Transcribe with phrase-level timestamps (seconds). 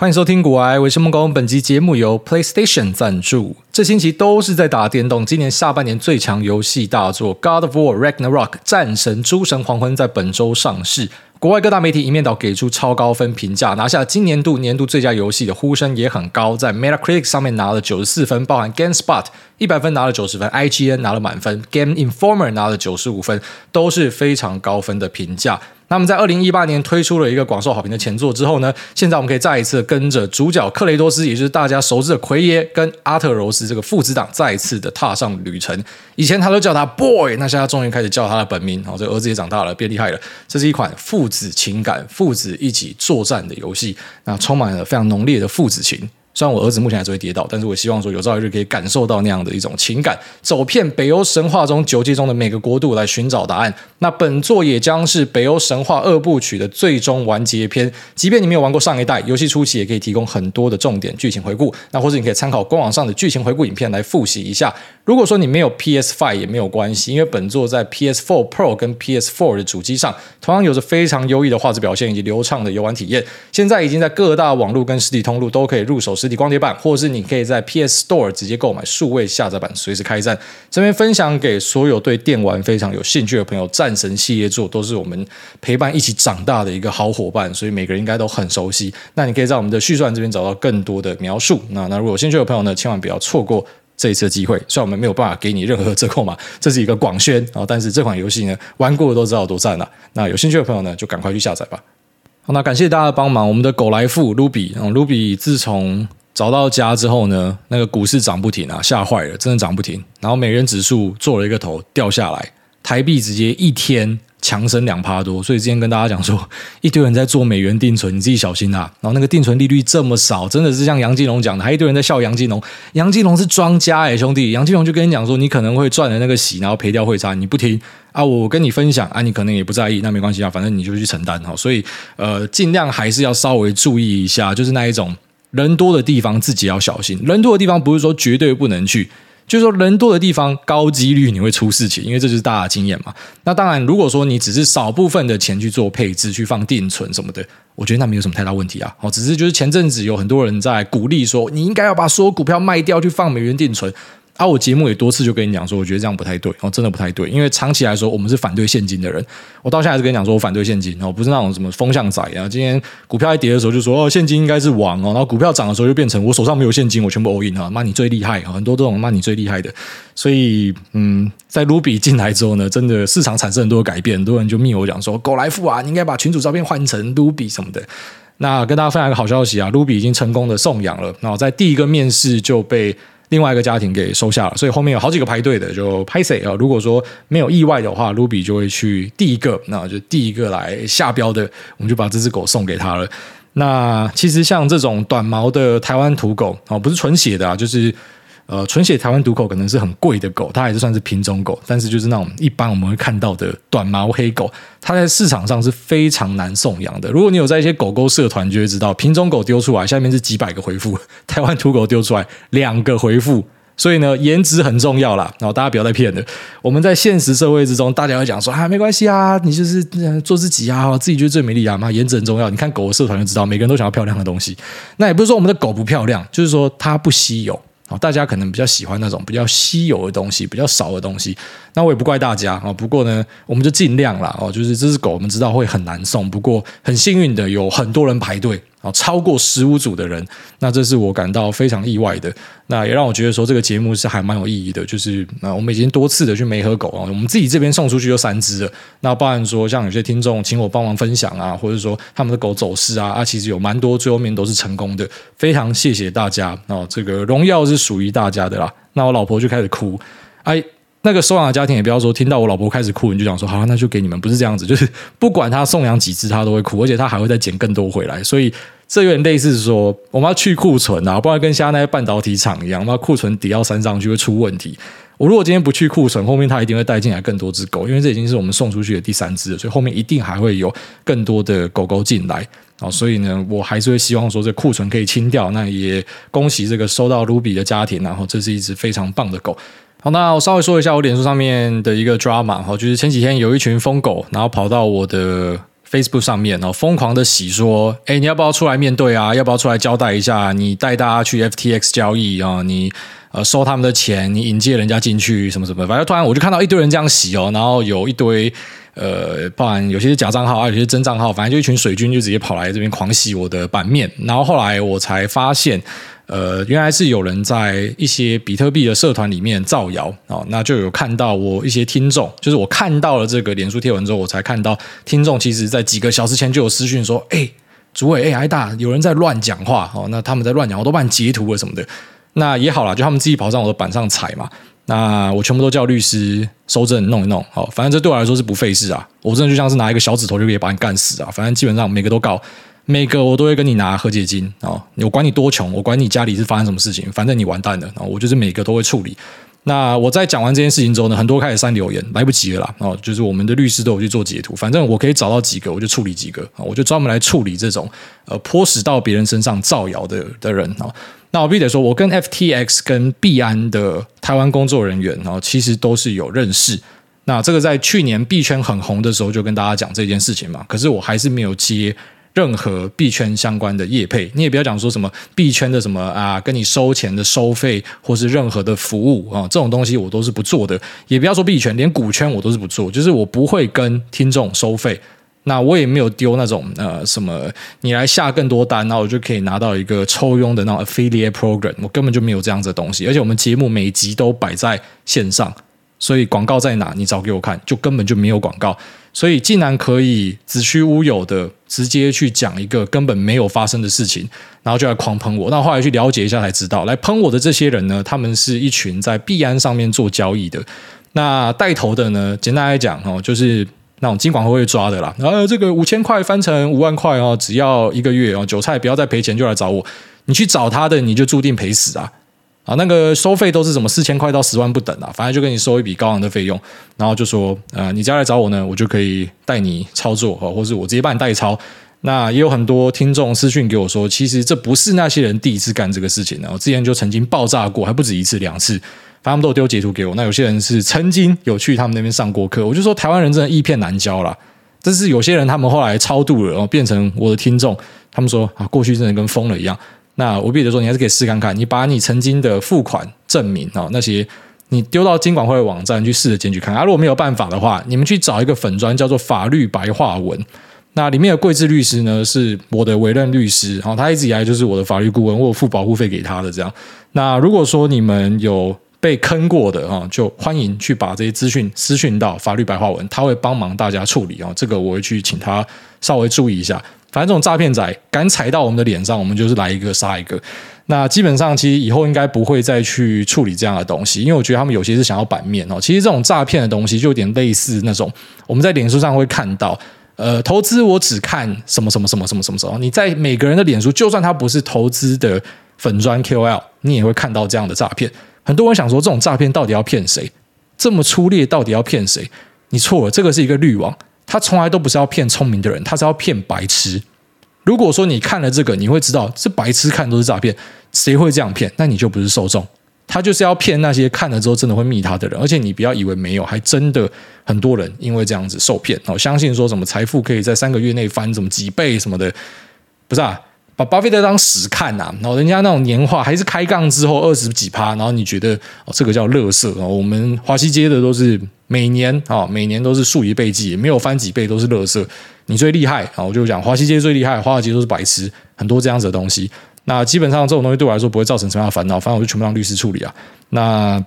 [0.00, 3.56] 欢迎收听《古癌我是孟工》，本集节目由 PlayStation 赞助。
[3.72, 11.10] 这星期都是在打电动，今年下半年最强游戏大作《God of War Ragnarok》战神诸神黄昏在本周上市。
[11.40, 19.24] 国外各大媒体一面倒给出超高分评价，拿下今年度年度最佳游戏的呼声也很高，在 Metacritic 上面拿了九十四分，包含 GameSpot
[19.58, 23.40] 一百分拿了九十分，IGN 拿了满分，Game Informer 拿了九十五分，
[23.72, 25.60] 都是非常高分的评价。
[25.88, 35.82] 那么在二零一八年推出了一个广受好评的前作之后呢，现在我们可以再一次跟着主角克雷多斯，也就是大家熟知的奎爷跟阿特柔斯这个父子档，再一次的踏上旅程。
[36.16, 38.84] 以前他都叫他 Boy，那现在终于开始叫他的本名。
[38.86, 40.20] 哦，这儿子也长大了，变厉害了。
[40.46, 46.08] 这是一款父子情感、父子一起作战的游戏，那充满了非常浓烈的父子情。
[46.38, 53.74] 虽然我儿子目前还是会跌倒，但是我希望说有朝一日可以感受到那样的一种情感，走遍北欧神话中九界中的每个国度来寻找答案。
[53.98, 57.92] 那本作也将是北欧神话二部曲的最终完结篇。
[58.14, 61.74] 即便你没有玩过上一代，游戏初期也可以提供很多的重点剧情回顾。
[61.90, 64.72] 那或者你可以参考官网上的剧情回顾影片来复习一下。
[65.08, 73.24] 如果说你没有 PS5 也没有关系，因为本作在 PS4 Pro 跟 PS4 的主机上同样有着非常优异的画质表现以及流畅的游玩体验。
[73.50, 80.38] 现在已经在各大网络跟实体通路都可以入手实体光碟版，或是你可以在 PS Store 直接购买数位下载版，随时开战。
[80.70, 85.26] 这边分享给所有对电玩非常有兴趣的朋友，战神系列作都是我们
[85.62, 88.92] 陪伴一起长大的一个好伙伴，所以每个人应该都很熟悉。
[89.14, 91.62] 那你可以在我们的叙述栏这边找到更多的描述。
[91.70, 93.64] 那那如果有兴趣的朋友呢，千万不要错过
[93.98, 94.56] 这一次的机会。
[94.66, 99.90] 虽然我们没有办法给你任何折扣码，这是一个广宣啊，但是这款游戏呢，玩过的都知道多赞了。
[100.14, 101.78] 那有兴趣的朋友呢，就赶快去下载吧。
[102.42, 103.46] 好，那感谢大家的帮忙。
[103.46, 110.02] 我们的狗来富卢比啊，卢比自从找到家之后呢，那个股市涨不停啊，吓坏了，真的涨不停。
[110.20, 112.52] 然后美元指数做了一个头掉下来，
[112.82, 115.42] 台币直接一天强升两趴多。
[115.42, 116.48] 所以之前跟大家讲说，
[116.80, 118.90] 一堆人在做美元定存，你自己小心啊。
[119.00, 122.62] 然后那个定存利率这么少，真的是像杨金龙讲的，还一堆人在笑杨金龙。
[122.92, 127.80] 杨金龙是庄家哎，兄弟，杨金龙就跟你讲说，你可能会赚的那个息，然后赔掉汇差，你不听。
[128.12, 131.54] 啊，我跟你分享啊，你可能也不在意，那没关系啊，反正你就去承担哈。
[131.54, 131.84] 所以
[132.16, 135.14] 呃，尽量还是要稍微注意一下，就是那一种
[135.50, 137.20] 人多的地方自己要小心。
[137.24, 139.08] 人多的地方不是说绝对不能去，
[139.48, 143.12] 就是说人多的地方高几率你会出事情，因为这就是大家经验嘛。
[143.44, 147.44] 那当然，如果说你只是少部分的钱去做配置、去放定存什么的，
[147.74, 148.94] 我觉得那没有什么太大问题啊。
[149.00, 153.92] 哦，只是就是前阵子有很多人在鼓励说，你应该要把所有股票卖掉去放美元定存。
[154.38, 159.22] 啊，我节目也多次就跟你讲说，我觉得这样不太对哦，真的不太对，因为长期来说，我们是反对现金的人。
[159.62, 162.48] 我到现在还是跟你讲说，我反对现金哦，不是那种什么风向仔啊。
[162.48, 169.74] 今天股票一跌的时候就说哦，现金应该是王哦，然后股票涨的时候就变成我手上没有现金，我全部 all in 啊，骂你最厉害，很多这种骂你最厉害的。
[170.14, 177.82] 所以，嗯，在卢比进来之后呢，真的市场产生很多改变，很多人就密我讲说，狗来富啊，你应该把群主照片换成卢比什么的。
[178.36, 182.96] 那跟大家分享一个好消息啊，卢比已经成功的送养了，然后在第一个面试就被。
[183.30, 186.52] 另外一个家庭给收下了，所以后面有好几个排队的，就拍谁啊。
[186.58, 191.42] 如果说没有意外的话，卢比就会去第一个，那就第一个来下标的，
[191.76, 193.08] 我们就把这只狗送给他了。
[193.54, 197.94] 那其实像这种短毛的台湾土狗啊，不是纯血的啊，就是。
[198.48, 204.50] 呃，纯血台湾土狗可能是很贵的狗，它还是算是品种狗，但是就是那种一般我们会看到的短毛黑狗，
[204.80, 207.10] 它在市场上是非常难送养的。
[207.10, 213.44] 如果你有在一些狗狗社团，就会知道品种狗丢出来，下面是几百个回复，台湾土狗丢出来两个回复，
[213.76, 215.30] 所以呢，颜值很重要啦。
[215.38, 216.22] 然后大家不要再骗了，
[216.62, 219.84] 我们在现实社会之中，大家会讲说啊，没关系啊，你就是
[220.22, 222.48] 做自己啊，自己觉得最美丽啊嘛，颜值很重要。
[222.48, 224.56] 你看狗的社团就知道，每个人都想要漂亮的东西。
[224.96, 227.60] 那也不是说我们的狗不漂亮，就是说它不稀有。
[227.88, 231.36] 哦大家可能比较喜欢那种比较稀有的东西，比较少的东西。
[231.74, 232.72] 那我也不怪大家哦。
[232.72, 234.36] 不过呢，我们就尽量啦。
[234.40, 236.28] 哦，就是这只狗，我们知道会很难送。
[236.30, 238.62] 不过很幸运的，有很多人排队。
[238.80, 240.24] 啊，超过十五组的人，
[240.60, 242.32] 那这是我感到非常意外的。
[242.68, 244.84] 那也让我觉得说，这个节目是还蛮有意义的。
[244.84, 248.72] 就是那我们已经多次的去媒合狗啊，我们自己这边送出去就三只了。
[249.00, 255.08] 那包含说，像有些听众请我帮忙分享啊，或者说他们的狗走失啊，啊，其实有蛮多最后面都是成功的。
[255.36, 258.72] 非常谢谢大家啊，这个荣耀是属于大家的啦。
[258.92, 259.98] 那我老婆就开始哭，
[260.44, 260.62] 哎。
[261.02, 268.52] 那个收养的家庭也不要说，听到我老婆开始哭，你就想说好，那就给你们，不是这样子， 就是不管他送养几只，他都会哭，而且他还会再捡更多回来，所以
[268.86, 274.76] 这有点类似说我们要去库存啊，不然跟现在那些半导体厂一样，那库存抵到山上去会出问题。
[275.16, 280.72] 我如果今天不去库存，后面他一定会带进来更多只狗，因为这已经是我们送出去的第三只，所以后面一定还会有
[281.04, 282.46] 更多的狗狗进来
[282.78, 285.50] 啊，所以呢，我还是会希望说这库存可以清掉。
[285.50, 289.56] 那也恭喜这个收到卢比的家庭，然后这是一只非常棒的狗。
[290.00, 295.58] 好，那我稍微说一下我脸书上面的一个 drama 哈，就是前几天有一群疯狗，然后跑到我的
[295.90, 299.34] Facebook 上面然后，疯狂的洗说，哎，你要不要出来面对啊？
[299.34, 300.52] 要不要出来交代一下？
[300.52, 302.62] 你带大家去 FTX 交易啊？
[302.62, 302.92] 你
[303.32, 305.84] 呃收他们的钱，你引荐人家进去什么什么？
[305.84, 308.52] 反正突然我就看到一堆人这样洗哦，然后有一堆
[308.94, 315.82] 呃，不然有些是假账号啊，有些是真账号，反正就一群水军就直接跑来这边狂洗我的版面，然后后来我才发现。
[316.28, 327.48] 呃，原来是有人在一些比特币的社团里面造谣哦，那就有看到我一些听众，就是我看到了这个脸书贴文之后，我才看到听众其实在几个小时前就有私讯说，哎，
[327.94, 331.82] 主委，哎，挨大，有人在乱讲话哦，那他们在乱讲，我都帮你截图了什么的，
[332.34, 334.50] 那也好啦，就他们自己跑上我的板上踩嘛，
[334.84, 342.38] 那我全部都叫律师收证弄一弄，好，反正这对我来说是不费事啊，我真的就像是拿一个小指头就可以把你干死啊，反正基本上每个都告。
[342.90, 349.14] 每个我都会跟你拿和解金哦，我管你多穷，我管你家里是发生什么事情，反正你完蛋了哦，我就是每个都会处理。
[349.64, 357.86] 那我在讲完这件事情之后呢，很多开始删留言，来不及了啦哦，就是我们的律师都有去做截图，反正我可以找到几个，我就处理几个，我就专门来处理这种
[358.24, 360.90] 呃泼屎到别人身上造谣的的人哦。
[361.32, 366.80] 那我必须得说，我跟 FTX 跟币安的台湾工作人员，其实都是有认识。
[367.24, 371.94] 那这个在去年币圈很红的时候就跟大家讲这件事情嘛，可是我还是没有接。
[372.34, 380.80] 任何币圈相关的业配，你也不要讲说什么币圈的什么啊，跟你收钱的收费，或是任何的服务啊，这种东西我都是不做的。
[381.08, 385.00] 也不要说币圈，连股圈我都是不做，就是我不会跟听众收费。
[385.44, 393.06] 那我也没有丢那种呃什么，你来下更多单，然后我就可以拿到一个抽佣的那种 affiliate program，我根本就没有这样子的东西。
[393.06, 395.50] 而且我们节目每集都摆在线上，
[395.98, 398.76] 所以广告在哪，你找给我看，就根本就没有广告。
[399.14, 404.28] 所以，竟然可以子虚乌有的直接去讲一个根本没有发生的事情，
[404.62, 405.50] 然后就来狂喷我。
[405.50, 410.60] 那后来去了解一下才知道，来喷我的这些人呢，他们是一群在币安上面做交易的。
[411.12, 413.66] 那带头的呢，简单来讲哦，就是
[414.00, 415.14] 那种金管会会抓的啦。
[415.18, 419.84] 然后这个五千块翻成五万块哦，只要一个月哦，韭菜不要再赔钱就来找我。
[420.26, 422.12] 你去找他的，你就注定赔死啊！
[422.68, 426.60] 啊，那个收费都是什么四千块到十万不等啊，反正就跟你收一笔高昂的费用，
[426.98, 431.58] 然后就说，呃，你只要来找我呢，我就可以带你操作，或者我直接帮你代操。
[432.02, 438.74] 那也有很多听众私讯给我说，其实这不是那些人第一次干这个事情，我之前就曾经爆炸过，还不止一次两次，
[439.22, 440.14] 反正他们都有丢截图给我。
[440.14, 444.36] 那有些人是曾经有去他们那边上过课，我就说台湾人真的易骗难教啦。
[444.82, 447.74] 但是有些人他们后来超度了，然后变成我的听众，
[448.12, 449.76] 他们说啊，过去真的跟疯了一样。
[450.20, 454.26] 那我必须说，你还是可以试看看，你把你曾经的付款证明啊，那些
[454.70, 456.74] 你丢到金管会的网站去试着检举看。
[456.74, 460.36] 啊，如果没有办法的话，你们去找一个粉专叫做法律白话文。
[460.94, 466.72] 那里面的贵志律师呢，是我的委任律师，然后他一直以来就是我的法律顾问，我有付保护费给他的这样。
[467.12, 474.50] 那如果说你们有被坑过的啊，就欢迎去把这些资讯私讯到法律白话文，他会帮忙大家处理啊。
[474.56, 475.64] 这个我会去请他
[476.00, 476.82] 稍微注意一下。
[477.10, 480.40] 反正这种诈骗仔敢踩到我们的脸上，我们就是来一个杀一个。
[480.90, 485.78] 那基本上，其实以后应该不会再去处理这样的东西，因为我觉得他们有些是想要版面哦。
[485.78, 488.10] 其实这种诈骗的东西就有点类似那种
[488.46, 489.78] 我们在脸书上会看到，
[490.16, 492.78] 呃，投资我只看什么什么什么什么什么时候。
[492.78, 495.40] 你在每个人的脸书，就算他不是投资的
[495.76, 498.10] 粉砖 KOL，你也会看到这样的诈骗。
[498.42, 500.30] 很多人想说，这种诈骗到底要骗谁？
[500.78, 502.30] 这么粗劣，到底要骗谁？
[502.70, 503.94] 你错了，这个是一个滤网。
[504.28, 507.02] 他从来都不是要骗聪明的人，他是要骗白痴。
[507.64, 510.54] 如果说你看了这个，你会知道这白痴看都是诈骗，
[510.92, 511.72] 谁会这样骗？
[511.76, 512.64] 那你就不是受众。
[513.06, 517.10] 他就是要骗那些看了之后真的会密他的人，而且你不要以为没有，还真的
[517.42, 519.00] 很多人因为这样子受骗。
[519.06, 522.30] 我相信说什么财富可以在三个月内翻什么几倍什么的，
[523.08, 523.40] 不是啊？
[523.76, 528.54] 把巴菲特当屎看呐、啊，然后人家那种年化还是开杠之后二十几趴，然后你觉得
[528.84, 529.86] 哦这个叫乐色啊？
[529.86, 535.06] 我们华西街的都是每年啊每年都是数以倍计，没有翻几倍都是垃圾。
[535.46, 536.24] 你最厉害啊！
[536.24, 539.48] 我就讲华西街最厉害，华尔街都是白痴，很多这样子的东西。
[539.84, 543.14] 那基本上这种东西对我来说不会造成什么样的烦恼，反正我就全部让律师处理啊。
[543.50, 544.04] 那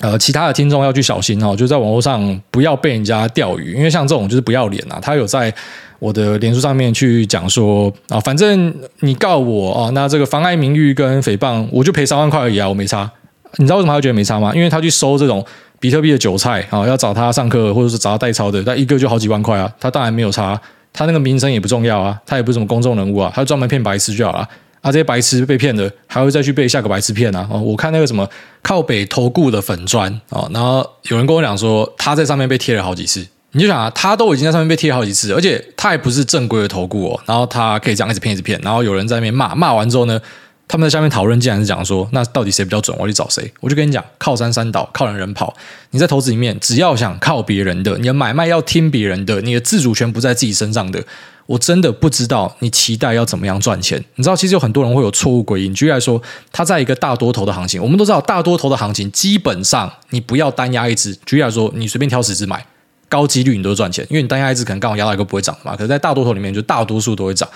[0.00, 5.54] 呃其他的听众要去小心哦，就在网络上不要被人家钓鱼，因为像这种就是不要脸啊，他有在。
[6.00, 13.10] 我的脸书上面去讲说啊，反正你告我啊，那这个妨碍名誉跟诽谤，我就赔三万块而已啊，我没差。
[13.56, 14.52] 你知道为什么他会觉得没差吗？
[14.54, 15.44] 因为他去收这种
[15.80, 20.60] 比特币的韭菜啊，要找他上课或者是找他代操的，他一个就好几万块啊，他当然没有差。
[20.92, 24.48] 他那个名声也不重要啊，他也不是什么公众人物啊，他专门骗白痴就好了
[24.80, 24.92] 啊。
[24.92, 27.48] 这些白痴被骗的，还会再去被下个白痴骗啊。
[27.50, 28.28] 我看那个什么
[28.62, 33.26] 靠北投顾的粉砖啊，然后有人跟我讲说他在上面被贴了好几次。
[33.56, 40.20] 你就想啊，他都已经在上面被贴好几次，而且他还不是正规的投顾哦，然后他可以这样一直骗一直骗，然后有人在那边骂，骂完之后呢，
[40.66, 42.96] 他们在下面讨论，竟然是讲说，那到底谁比较准？
[42.98, 43.52] 我去找谁？
[43.60, 45.54] 我就跟你讲，靠山山倒，靠人人跑。
[45.90, 51.04] 你在投资里面，只要想靠别人的，你的买卖要听别人的，你的自主权不在自己身上的，
[51.46, 54.02] 我真的不知道你期待要怎么样赚钱。
[54.16, 55.72] 你知道，其实有很多人会有错误归因。
[55.74, 61.14] 举例来说，他在一个大多头的行情，我们都知道，大多头的行情基本上你不要单压一只。
[61.26, 62.64] 举例来说，你随便挑十只买，
[63.10, 65.76] 高几率你都赚钱，因为你单压一只可能刚好压到一个不会涨的嘛。
[65.76, 67.46] 可是，在大多头里面，就大多数都会涨。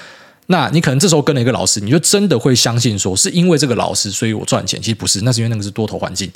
[0.51, 4.81] 那你可能这时候跟了一个老师，你就真的会相信说，是因为这个老师，所以我赚钱。
[4.81, 6.31] 其实不是，那是因为那个是多头环境。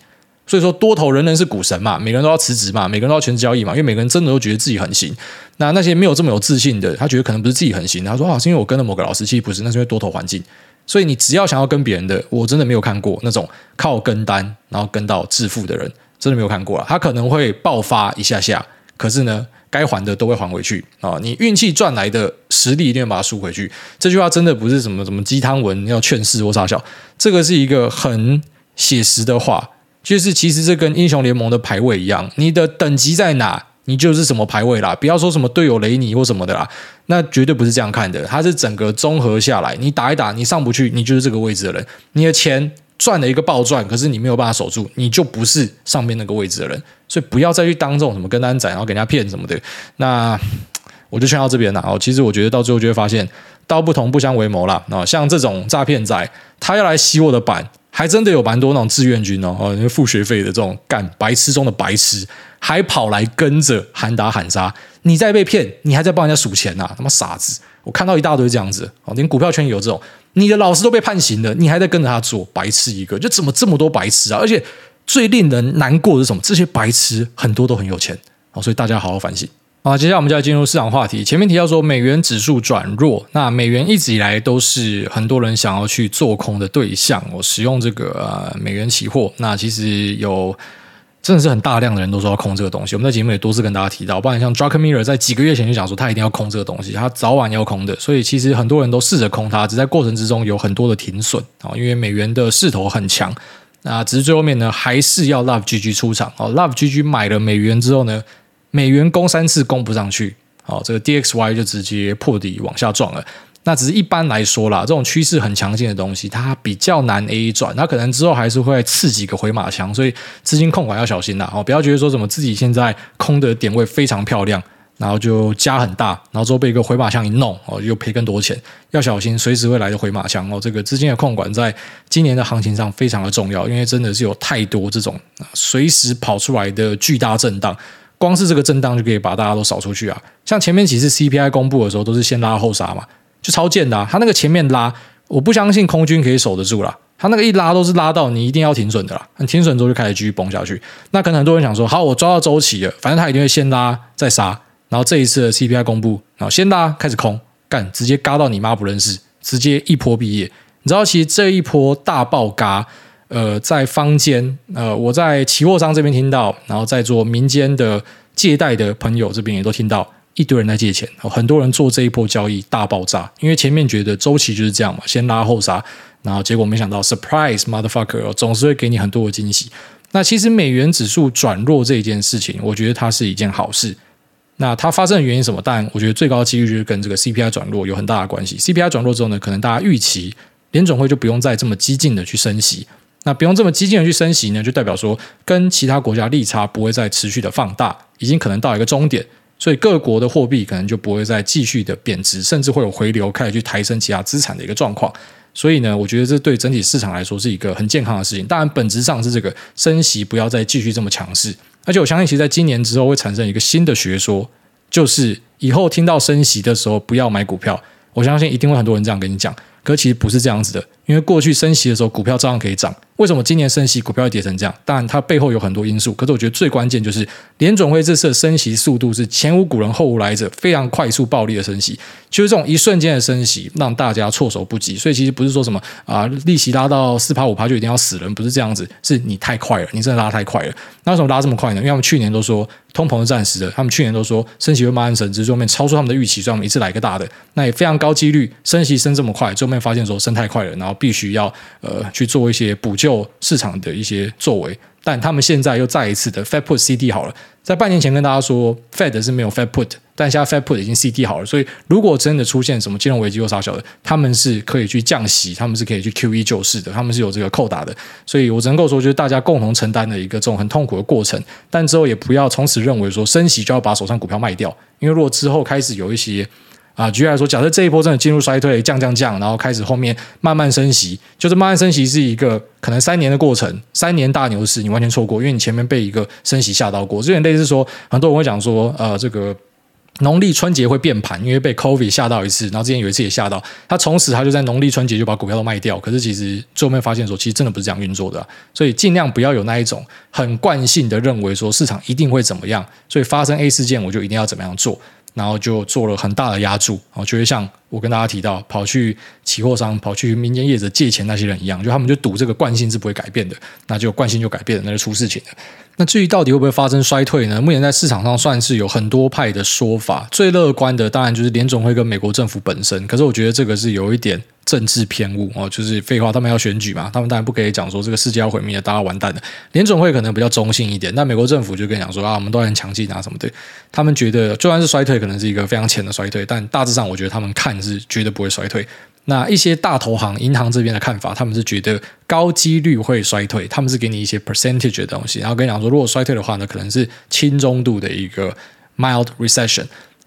[0.46, 5.14] 所以说多头人人是股神嘛，每个人都要辞职嘛，每个人都要全职交易嘛，因为每个人真的都觉得自己很行。
[5.56, 10.42] 那那些没有这么有自信的，他觉得可能不是自己很行，他说啊，是因为我跟了某个老师，其实不是，那是因为多头环境。
[10.84, 16.84] 所以你只要想要跟别人的，我真的没有看过那种靠跟单然后跟到致富的人，真的没有看过了。
[16.88, 18.66] 他可能会爆发一下下，
[18.96, 21.18] 可是呢，该还的都会还回去啊！
[21.22, 23.72] 你运气赚来的实力一定要把它输回去。
[23.98, 26.84] 这句话真的不是什么什么鸡汤文要劝世或傻笑，
[27.16, 28.42] 这个是一个很
[28.76, 29.70] 写实的话。
[30.02, 34.94] 就是其实这跟英雄联盟的排位一样，你的等级在哪，你就是什么排位啦。
[34.94, 36.68] 不要说什么队友雷你或什么的啦，
[37.06, 38.24] 那绝对不是这样看的。
[38.26, 41.86] 它是整个综合下来，你打一打，你上不去，你就是这个位置的人。
[42.12, 42.70] 你的钱。
[43.02, 49.60] 赚了一个暴赚，可是你没有办法守住，你就不是上面那个位置的人，所以不要再去当这种什么跟单仔，然后给人家骗什么的。
[49.96, 50.38] 那
[51.10, 51.80] 我就劝到这边了。
[51.80, 53.28] 哦，其实我觉得到最后就会发现，
[53.66, 54.80] 道不同不相为谋啦。
[54.88, 56.30] 啊，像这种诈骗仔，
[56.60, 62.24] 他要来洗我的版，还真的有蛮多那种志愿军哦，哦，付学费的这种干白痴中的白痴，
[62.60, 64.72] 还跑来跟着喊打喊杀。
[65.02, 66.88] 你在被骗，你还在帮人家数钱呐？
[66.96, 67.60] 他妈傻子！
[67.84, 70.00] 我看到一大堆这样子，哦，连股票圈也有这种。
[70.34, 73.18] 你的老师都被判刑了，你还在跟着他做，白痴一个！
[73.18, 74.38] 就怎么这么多白痴啊？
[74.40, 74.62] 而且
[75.06, 76.40] 最令人难过的是什么？
[76.42, 78.16] 这些白痴很多都很有钱，
[78.50, 79.48] 好，所以大家好好反省。
[79.82, 81.24] 好，接下来我们就要进入市场话题。
[81.24, 87.22] 前面提到说美元指数转弱，那美元一直以来都是很多人想要去做空的对象。
[87.32, 90.56] 我使用这个呃美元期货，那其实有。
[91.22, 103.32] 真的是很大量的人都说要空这个东西，我们在节目也多次跟大家提到，不然像 Druckenmiller 在几个月前就讲说他一定要空这个东西，他早晚要空的，所以其实很多人都试着空它，只在过程之中有很多的停损啊，因为美元的势头很强，
[103.82, 108.20] 那只是最后面呢还是要 Love GG 出场哦，Love GG 买了美元之后呢，
[108.72, 110.34] 美元攻三次攻不上去，
[110.66, 113.24] 哦，这个 DXY 就直接破底往下撞了。
[113.64, 121.48] 那只是一般来说啦，这种趋势很强劲的东西，它比较难 A 转，它可能之后还是会刺几个回马枪，所以资金控管要小心啦。
[121.54, 124.60] 哦，不要觉得说什么自己现在空的点位非常漂亮，
[124.98, 130.58] 然后就加很大，然后之后被一个回马枪一弄，哦，又赔更多钱，要小心随时会来的回马枪哦。
[130.60, 131.72] 这个资金的控管在
[132.08, 135.16] 今年的行情上非常的重要，因为真的是有太多这种
[135.54, 137.76] 随时跑出来的巨大震荡，
[138.18, 140.20] 光是这个震荡就可以把大家都扫出去啊。
[140.44, 143.04] 像前面几次 CPI 公布的时候，都是先拉后杀嘛。
[143.42, 144.90] 就超贱的啊，他那个前面拉，
[145.28, 146.96] 我不相信空军可以守得住啦。
[147.18, 149.28] 他那个一拉都是拉到你一定要停损的啦。
[149.46, 150.80] 停损之后就开始继续崩下去。
[151.10, 154.58] 那可能很多人想说，好，我抓到周期了，反正他一定会先拉再杀。
[154.88, 160.50] 然后这一次的 CPI 公布，然后先拉开始空，干直接嘎到你妈不认识，直接一波毕业。
[160.82, 162.84] 你知道，其实这一波大爆嘎，
[163.28, 168.02] 呃，在坊间，呃，我在期货商这边听到，然后在做民间的
[168.34, 170.06] 借贷的朋友这边也都听到。
[170.34, 175.84] 一堆人在借钱，很多人做这一波交易大爆炸，因为前面觉得周期就是这样嘛，先拉后杀，
[176.22, 179.70] 然后结果没想到 surprise motherfucker 总是会给你很多的惊喜。
[180.12, 183.96] 那其实美元指数转弱这一件事情，我觉得它是一件好事。
[184.56, 185.60] 那它发生的原因什么？
[185.64, 188.56] 但我觉得最高几率就是跟这个 CPI 转弱有很大的关系。
[188.58, 190.34] CPI 转弱之后呢，可能大家预期
[190.72, 192.86] 联总会就不用再这么激进的去升息。
[193.24, 199.24] 那不用这么激进的去升息呢，就代表说跟其他国家利差不会再持续的放大，已经可能到一个终点。
[199.62, 205.12] 所以各国的货币可能就不会再继续的贬值，甚至会有回流，开始去抬升其他资产的一个状况。
[205.54, 208.44] 所以呢，我觉得这对整体市场来说是一个很健康的事情。
[208.46, 211.54] 当然，本质上是这个升息不要再继续这么强势。
[211.84, 214.50] 而且我相信，其实在今年之后会产生一个新的学说，
[214.90, 217.80] 就是以后听到升息的时候不要买股票。
[218.14, 219.54] 我相信一定会很多人这样跟你讲，
[219.84, 222.94] 可其实不是这样子的，因为过去升息的时候股票照样可以涨。
[223.16, 224.74] 为什么今年升息股票会跌成这样？
[224.84, 226.12] 当然，它背后有很多因素。
[226.14, 227.26] 可是我觉得最关键就是
[227.58, 231.96] 联准会这次的升息速度是前无古人后无来者，非常快速暴力的升息。
[232.30, 234.96] 就是这种一瞬间的升息，让大家措手不及。
[234.96, 238.88] 所以其实不是说什么啊，利息拉到四趴五趴就一定要死人，不是这样子。
[239.02, 240.74] 是你太快了，你真的拉太快了。
[241.04, 241.76] 那为什么拉这么快呢？
[241.76, 247.28] 因为他们去年都说通膨是暂时的，他们去年都说升息会慢慢升，只是后面超出他们的预期，所以我们一次来一个大的。
[247.54, 266.44] 那也非常高几率升息升这么快，最后面发现说升太快了，然后必须要呃去做一些补救市场的一些作为，但他们现在又再一次的 Fed put CD 好了，在半年前跟大家说 Fed 是没有 Fed put 但现在 Fed put 已经 CD 好了，所以如果真的出现什么金融危机或啥小的，他们是可以去降息，他们是可以去 QE
[266.44, 267.96] 救市的，他们是有这个扣打的。
[268.26, 271.42] 所以我只能够说，就是大家共同承担的一个这种很痛苦的过程。
[271.70, 274.68] 但之后也不要从此认为说升息就要把手上股票卖掉，
[274.98, 276.46] 因为如果之后开始有一些。
[276.94, 287.20] 啊，举例来说，假设这一波真的进入衰退，降降降，然后开始后面慢慢升息，就是慢慢升息是一个可能三年的过程，三年大牛市你完全错过，因为你前面被一个升息吓到过。
[287.22, 289.56] 有点类似说，很多人会讲说，呃，这个
[290.20, 295.98] 农历春节会变盘，因为被 COVID 吓到一次，然后之前有一次也吓到，他从此他就在农历春节就把股票都卖掉。
[295.98, 305.00] 可是其实最后面发现说，其实真的不是这样运作的，所以尽量不要有那一种很惯性的认为说市场一定会怎么样，所以发生 A 事件我就一定要怎么样做。
[305.34, 313.54] 然后就做了很大的压注，我觉得像我跟大家提到，跑去期货商、跑去民间业者借钱那些人一样，就他们就赌这个惯性是不会改变的，
[313.86, 315.52] 那就惯性就改变了，那就出事情了。
[315.96, 317.60] 那至于到底会不会发生衰退呢？
[317.60, 324.42] 目前在市场上算是有很多派的说法，最乐观的当然就是联总会跟美国政府本身，可是我觉得这个是有一点。
[324.64, 329.42] 政治偏误哦，就是废话，他们要选举嘛，他们当然不可以讲说这个世界要毁灭了，大家完蛋了。
[329.72, 333.50] 联总会可能比较中性一点，但美国政府就跟讲说啊，我们都很强劲啊什么的。
[333.90, 338.86] 他们觉得就算是衰退，可能是一个非常浅的衰退，但大致上我觉得他们看是绝对不会衰退。
[339.26, 348.56] 那一些大投行、银行这边的看法，他们是觉得高几率会衰退，他们是给你一些 percentage 的东西，然后跟你讲说，如果衰退的话呢，可能是轻中度的一个
[348.96, 349.84] mild recession。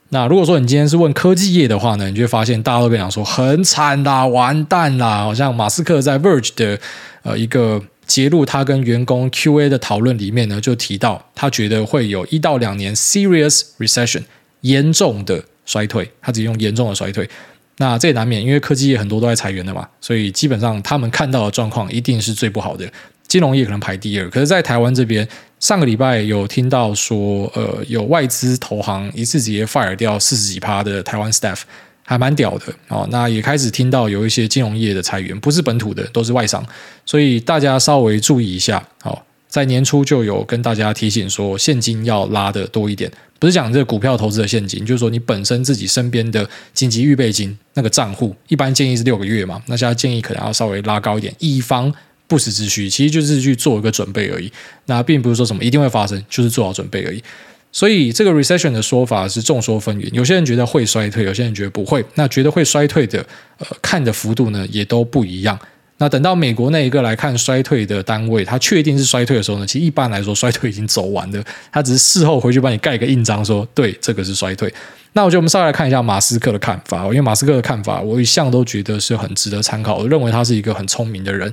[0.10, 6.80] 那如果说你今天是问科技业的话呢，你就会发现大家都跟你讲说很惨啦，完蛋啦，好像马斯克在 Verge 的
[7.24, 14.24] 呃一个揭露他跟员工 QA 的讨论里面呢，就提到他觉得会有一到两年 serious recession
[14.62, 17.30] 严重的衰退，他只用严重的衰退。
[17.78, 22.90] 那这也难免，因为科技业很多都在裁员的嘛，所以基本上他们看到的状况一定是最不好的。
[23.28, 25.28] 金融业可能排第二，可是，在台湾这边，
[25.60, 31.62] 上个礼拜有听到说，呃，有外资投行一次直接 fire 掉四十几趴的台湾 staff，
[32.04, 33.06] 还蛮屌的哦。
[33.12, 36.64] 那也开始听到有一些金融业的裁员，不是本土的，都是外商，
[37.04, 38.82] 所以大家稍微注意一下。
[39.04, 43.12] 哦，在年初就有跟大家提醒说，现金要拉得多一点，
[43.46, 51.94] 不是讲这个股票投资的现金，就是说你本身自己身边的紧急预备金那个账户，一般建议是六个月嘛，那现在建议可能要稍微拉高一点，以防。
[52.28, 54.52] 不时之需，其实就是去做一个准备而已。
[54.88, 57.24] 那并不是说什么一定会发生，就是做好准备而已。
[57.72, 62.04] 所以这个 recession 的说法是众说纷纭，有些人觉得会衰退，有些人觉得不会。
[62.16, 63.24] 那觉得会衰退的，
[63.60, 65.56] 呃，看的幅度呢也都不一样。
[65.98, 74.72] 那等到美国那一个来看衰退的单位，他确定是衰退的时候呢，其实一般来说衰退已经走完了，他只是事后回去帮你盖个印章说，对，这个是衰退。
[75.14, 81.52] 那我觉得我们稍微来看一下马斯克的看法，因为马斯克的看法我一向都觉得是很值得参考，我认为他是一个很聪明的人。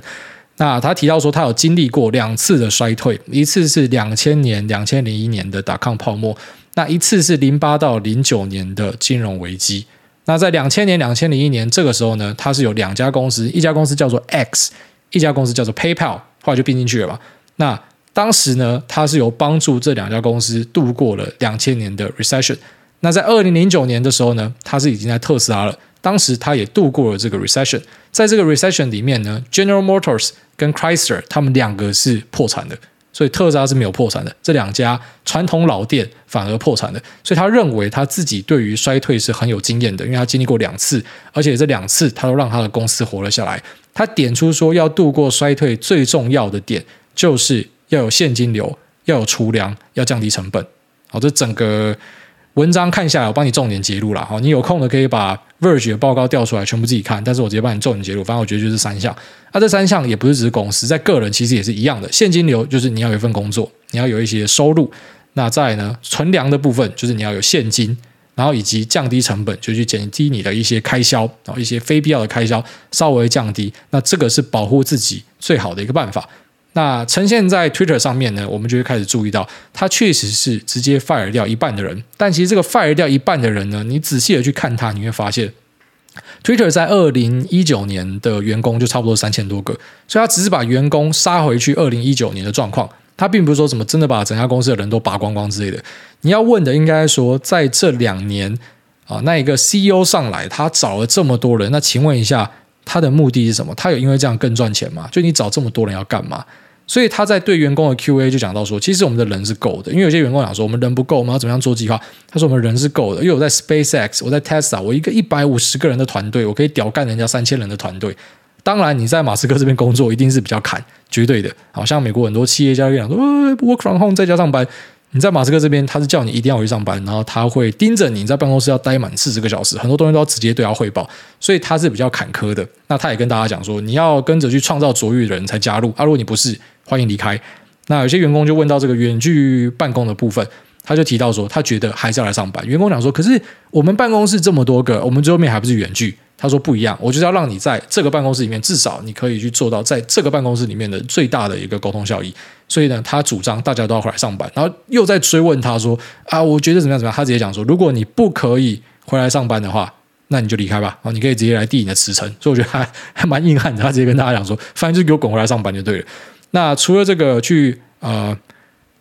[0.57, 6.37] 那他提到说，他有经历过两次的衰退，一次是两千年、两千零一年的打抗泡沫，
[6.75, 9.85] 那一次是零八到零九年的金融危机。
[10.25, 14.71] 那在两千年、两千零一年这个时候呢，它是有两家公司，一家公司叫做 X，
[15.11, 17.19] 一家公司叫做 PayPal，后来就并进去了嘛。
[17.57, 17.79] 那
[18.13, 22.57] 当时呢，他是有帮助这两家公司度过了两千年的 recession。
[23.01, 25.77] 那在二零零九年的时候呢，他是已经在特斯拉了。
[25.99, 27.81] 当时他也度过了这个 recession，
[28.11, 32.77] 在这个 recession 里面呢，General Motors 跟 Chrysler 他们两个是破产的，
[33.13, 34.35] 所以特斯拉是没有破产的。
[34.43, 43.63] 这两家传统老店反而破产的，所以他认为他自己对于衰退是很有经验的，因为他经历过两次，而且这两次他都让他的公司活了下来。
[43.93, 46.83] 他点出说，要度过衰退最重要的点
[47.15, 50.65] 就是要有现金流，要有储粮，要降低成本。
[51.07, 51.95] 好，这整个。
[52.55, 54.23] 文章看下来，我帮你重点截录了。
[54.23, 57.23] 好，你有空的可以把 Verge 的报告调出来，全部自己看。
[57.23, 58.23] 但是我直接帮你重点截录。
[58.23, 59.15] 反正我觉得就是三项。
[59.53, 62.11] 那、这三项也不是只是公司，在个人其实也是一样的。
[62.11, 64.91] 现金流就是你要有一份工作，你要有一些收入。
[65.33, 67.97] 那再呢，存粮的部分就是你要有现金，
[68.35, 73.73] 然后以及降低成本，就去减低你的一些开销，然后一些非必要的开销稍微降低。
[73.89, 76.29] 那这个是保护自己最好的一个办法。
[76.73, 82.03] 那呈现在 Twitter 上面呢，我们就会开始注意到，他确实是直接 fire 掉一半的人。
[82.17, 85.53] 但其实这个 fire 掉一半的人呢，你仔细的去看他，你会发现
[86.43, 89.73] ，Twitter 在二零一九年的员工就差不多三千多个，
[90.07, 95.83] 所以他只是把员工杀回去二零一九年的状况，他并不是说什么真的把整家公司的人都拔光光之类的。
[96.21, 98.57] 你要问的应该说，在这两年
[99.05, 102.49] 啊，那一个 CEO 上来，他找了这么多人，那请问一下，
[102.83, 103.75] 他的目的是什么？
[103.75, 105.07] 他有因为这样更赚钱吗？
[105.11, 106.43] 就你找这么多人要干嘛？
[106.85, 111.99] 所以他在对员工的 Q&A 就讲到说，其实我们的人是够的，因为有些员工讲说我们人不够，我们要怎么样做计划？
[112.29, 118.15] 他说我们人是够的，因为我在 SpaceX，我在 Tesla，我一个一百五十个人的团队，我可以屌干人家三千人的团队。
[118.63, 121.49] 当然你在马斯克这边工作一定是比较砍，绝对的。
[121.71, 124.65] 好像美国很多企业家讲说，，work from home 在家上班，
[125.11, 131.09] 你在马斯克这边，他是叫你一定要回去上班，然后他会盯着你在办公室要待满四十个小时，很多东西都要直接对他汇报，
[131.41, 132.65] 所以他是比较坎坷的。
[132.87, 137.39] 那他也跟大家讲说，你要跟着去创造卓越的人才加入啊，如果你不是，欢迎离开。
[137.87, 140.45] 那有些员工就问到这个远距办公的部分，
[140.83, 142.65] 他就提到说，他觉得还是要来上班。
[142.65, 143.41] 员工讲说，可是
[143.71, 146.15] 我们办公室这么多个，我们最后面还不是远距？
[146.35, 152.33] 他说不一样，我就是要让你在这个办公室里面，至少你可以去做到在这个办公室里面的最大的一个沟通效益。
[152.67, 157.15] 所以呢，他主张大家都要回来上班，然后又在追问他说啊，我觉得怎么样怎么样？
[157.15, 159.93] 他直接讲说，如果你不可以回来上班的话，
[160.27, 160.97] 那你就离开吧。
[161.03, 162.27] 哦，你可以直接来递你的辞呈。
[162.41, 166.05] 所以我觉得还还蛮硬汉的，他直接跟大家讲说，反正就给我滚回来上班就对了。
[166.53, 168.35] 那除了这个去呃。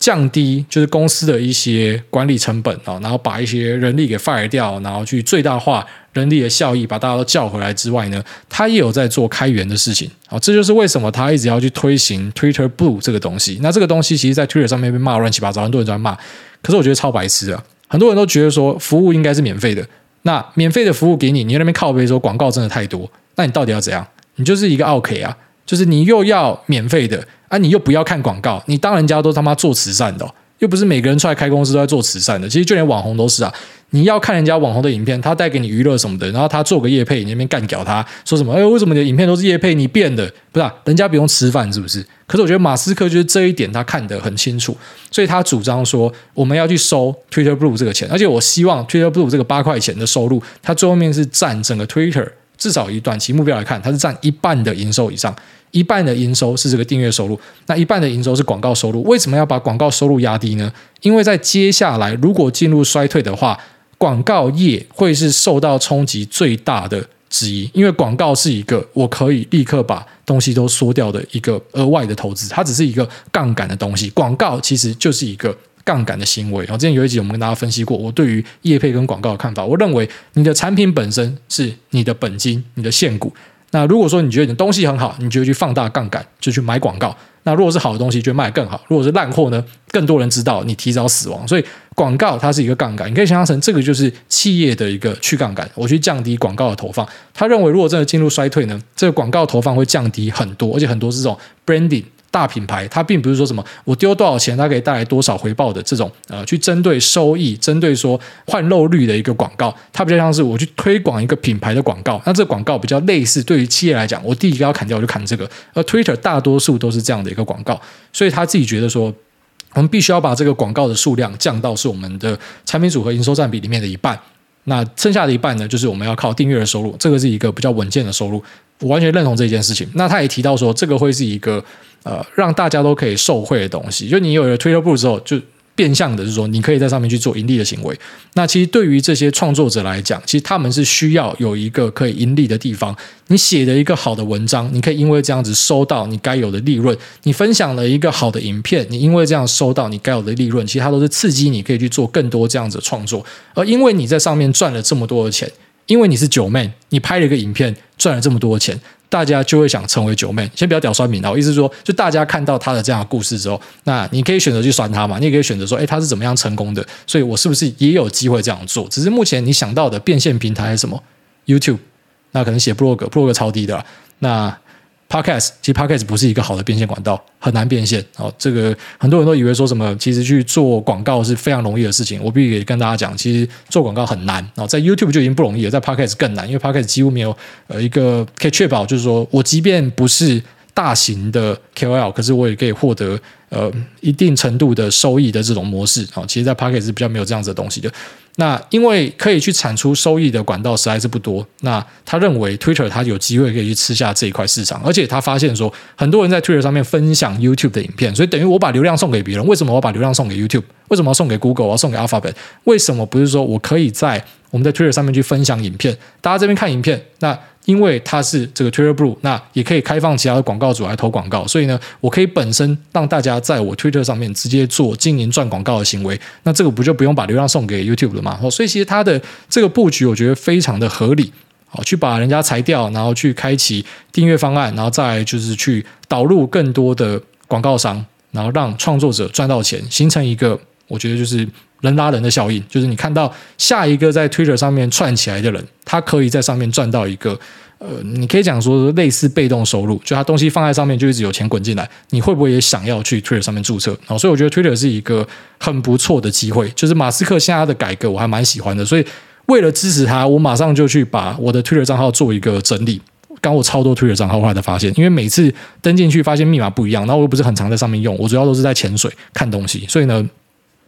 [0.02, 13.60] 降低就是公司的一些管理成本啊，然后把一些人力给 fire 掉，然后去最大化人力的效益，把大家都叫回来之外呢，他也有在做开源的事情啊，这就是为什么他一直要去推行 Twitter Blue 这个东西。
[13.62, 16.18] 那这个东西其实，在 Twitter 上面被骂乱七八糟，很多人在骂，
[16.60, 19.86] 可是我觉得超白痴啊，很多人都觉得说服务应该是免费的，
[20.22, 24.04] 那免费的服务给你，你在那边靠背说广告真的太多，那你到底要怎样？
[24.34, 27.24] 你就是一个奥客啊，就是你又要免费的。
[27.52, 27.58] 啊！
[27.58, 30.26] 你又不要看广告，你当人家都他妈做慈善的，
[30.60, 32.48] 又不是每个人出来开公司都在做慈善的。
[32.48, 33.52] 其实就连网红都是啊，
[33.90, 38.54] 你要看人家网红的影片，他带给你娱乐什么的，然后他做个业配，你那边干掉他，说什么？
[38.54, 39.74] 哎，为什么你的影片都是业配？
[39.74, 40.74] 你变的不是啊？
[40.86, 42.02] 人家不用吃饭是不是？
[42.26, 44.74] 可是我觉得马斯克就是这一点他看得很清楚，
[45.10, 55.36] 所以他主张说我们要去收 Twitter Blue 这个钱，而且我希望 Twitter Blue 这个八块钱的收入，它最后面是占整个 Twitter 至少以短期目标来看，它是占一半的营收以上。
[55.72, 59.02] 一半的营收是这个订阅收入，那一半的营收是广告收入。
[59.02, 60.72] 为什么要把广告收入压低呢？
[61.00, 63.58] 因为在接下来如果进入衰退的话，
[63.98, 67.68] 广告业会是受到冲击最大的之一。
[67.72, 74.11] 因为广告是一个我可以立刻把东西都缩掉的一个额外的投资，它只是一个杠杆的东西。
[74.11, 76.64] 广告其实就是一个杠杆的行为。
[76.66, 83.32] 然后之前有一集我们跟大家分析过，我对于业配跟广告的看法，我认为你的产品本身是你的本金，你的现股。
[83.72, 87.14] 那如果说你觉得你的东西很好，你就去放大杠杆，就去买广告。
[87.44, 91.48] 那如果是好的东西，就卖更好；如果是烂货呢，更多人知道，你提早死亡。
[91.48, 91.64] 所以
[91.96, 97.04] 广告它是一个杠杆，你可以想象成这个就是企业的一个去杠杆，我去降低广告的投放。
[97.35, 102.04] 他认为如果真的进入衰退呢，这个广告投放会降低很多，而且很多是这种 branding。
[102.33, 112.21] 大品牌，它并不是说什么我丢多少钱，它可以带来多少回报的这种呃，去针对收益、针对说换漏率的一个广告，它比较像是我去推广一个品牌的广告。
[112.25, 115.49] 那这广告比较类似，对于企业来讲，我第一个要砍掉我就砍这个。
[115.75, 117.79] 而 Twitter 大多数都是这样的一个广告，
[118.12, 119.12] 所以他自己觉得说，
[119.75, 124.18] 我们必须要把这个广告的数量降到是我们的产品组合营收占比里面的一半。
[124.64, 128.42] 那剩下的一半呢，就是我们要靠订阅的收入，这个是一个比较稳健的收入。
[128.83, 129.88] 我完全认同这件事情。
[129.95, 131.64] 那他也提到说，这个会是一个。
[132.05, 135.40] 呃，让大家都可以受惠的东西，就你有了 Twitter 之后，就
[135.77, 137.97] 变相的是说，你可以在上面去做盈利的行为。
[138.35, 142.92] 那其实对于这些创作者来讲，其实他们是需要有一个可以盈利的地方。
[143.29, 146.92] 你写的一个好的文章，你可以因为这样子收到你该有的利润；
[147.23, 150.66] 你分享了一个好的影片，你因为这样收到你该有的利润。
[150.66, 153.25] 其实它都是刺激你可以去做更多这样子的创作。
[153.55, 155.49] 而因为你在上面赚了这么多的钱，
[155.92, 158.81] 因为你是九妹，你拍了一个影片赚了这么多钱。
[159.11, 161.31] 大家就会想成为九妹，先不要屌酸敏啊！
[161.31, 166.83] 我意思是说，就大家看到他的这样的故事之后，那你可以选择去酸他嘛，你也可以选择说，诶，他是怎么样成功的？
[167.07, 168.88] 所以我是不是也有机会这样做？
[168.88, 170.98] 只是目前你想到的变现平台是什么
[171.44, 171.76] ？YouTube，
[172.31, 173.85] 那可能写 blog，blog 超低的。
[174.20, 174.57] 那
[175.12, 178.03] Podcast 其实 Podcast 不是一个好的变现管道，很难变现。
[178.16, 182.18] 哦，这个很多人都以为说什么，其实去做广告是非常容易的事情。
[182.25, 184.42] 我必须跟大家讲，其实做广告很难。
[184.55, 193.20] 哦，在 YouTube 就已经不容易了，在 Podcast 更难，因为 Podcast 几乎没有呃一个可以确保，就是说我即便不是大型的 KOL，可是我也可以获得
[193.52, 196.08] 呃一定程度的收益的这种模式。
[196.14, 197.92] 哦，其实，在 Podcast 是比较没有这样子的东西的。
[198.36, 209.46] 那因为可以去产出收益的管道实在是不多，那他认为 Twitter 他有机会可以去吃下这一块市场，而且他发现说很多人在 Twitter 上面分享 YouTube 的影片，所以等于我把流量送给别人。
[209.46, 210.64] 为什么我把流量送给 YouTube？
[210.88, 211.66] 为什么要送给 Google？
[211.66, 212.32] 我要送给 Alphabet？
[212.64, 215.94] 为什么不是说我可以在我们在 Twitter 上面去分享影片？
[216.22, 217.38] 大家这边看影片，那。
[217.64, 228.38] 因为它是这个 Twitter Blue，那也可以开放其他的广告主来投广告，所以呢，我可以本身让大家在我 Twitter 上面直接做经营赚广告的行为，那这个不就不用把流量送给 YouTube 了吗？
[228.51, 231.33] 所以其实它的这个布局，我觉得非常的合理，
[231.66, 241.48] 好，去把人家裁掉，然后去开启订阅方案，然后再就是去导入更多的广告商，然后让创作者赚到钱，形成一个我觉得就是。
[241.83, 247.38] 人拉人的效应，就是你看到下一个在 Twitter 上面串起来的人，他可以在上面赚到一个
[247.79, 253.95] 呃，你可以讲说类似被动收入，就它东西放在上面就一直有钱滚进来，你会不会也想要去 Twitter 上面注册？
[254.18, 255.27] 所以我觉得 Twitter 是一个
[255.59, 259.05] 很不错的机会，就是马斯克现在的改革我还蛮喜欢的，所以
[259.47, 263.01] 为了支持他，我马上就去把我的 Twitter 账号做一个整理。
[263.40, 270.25] 刚我超多 Twitter 账号，后来才发现，因为每次登进去发现密码不一样，然后我又不是很常在上面用，我主要都是在潜水看东西，所以呢，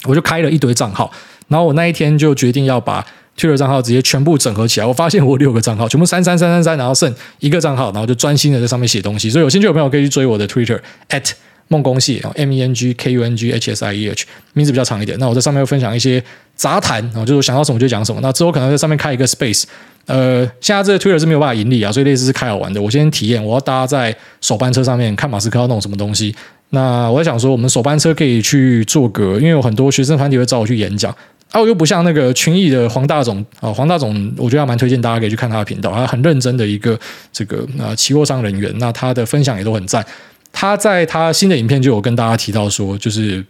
[0.05, 1.11] 我就开了一堆账号，
[1.49, 3.05] 然后我那一天就决定要把。
[3.37, 9.29] Twitter 账号直接全部整合起来，我发现我六个账号全部删删删删删，然后剩一个账号，然后就专心的在上面写东西。
[9.29, 11.33] 所以有兴趣的朋友可以去追我的 Twitter at
[11.67, 15.19] 孟公蟹 M E N G K U N G H S I E H，名字比较长一点。
[15.19, 16.23] 那我在上面会分享一些
[16.55, 18.21] 杂谈啊，就是想到什么就讲什么。
[18.21, 19.65] 那之后可能在上面开一个 Space，
[20.07, 22.81] 呃，现在这个 Twitter 是没有办法盈利啊，所以类似是开好玩的。
[22.81, 26.33] 我先体验，我要搭在首班车上面看马斯克要弄什么东西。
[26.75, 31.11] 那我在想说，我们首班车可以去做个，因为有很多学生团体会找我去演讲。
[31.53, 36.99] 啊，我又不像那个群艺的黄大总啊，黄大总，我觉得还蛮推荐大家可以去看他的频道，他很认真的一个
[37.33, 40.05] 这个啊期货商人员，那他的分享也都很赞。
[40.53, 43.45] 他在他新的影片就有跟大家提到说，就是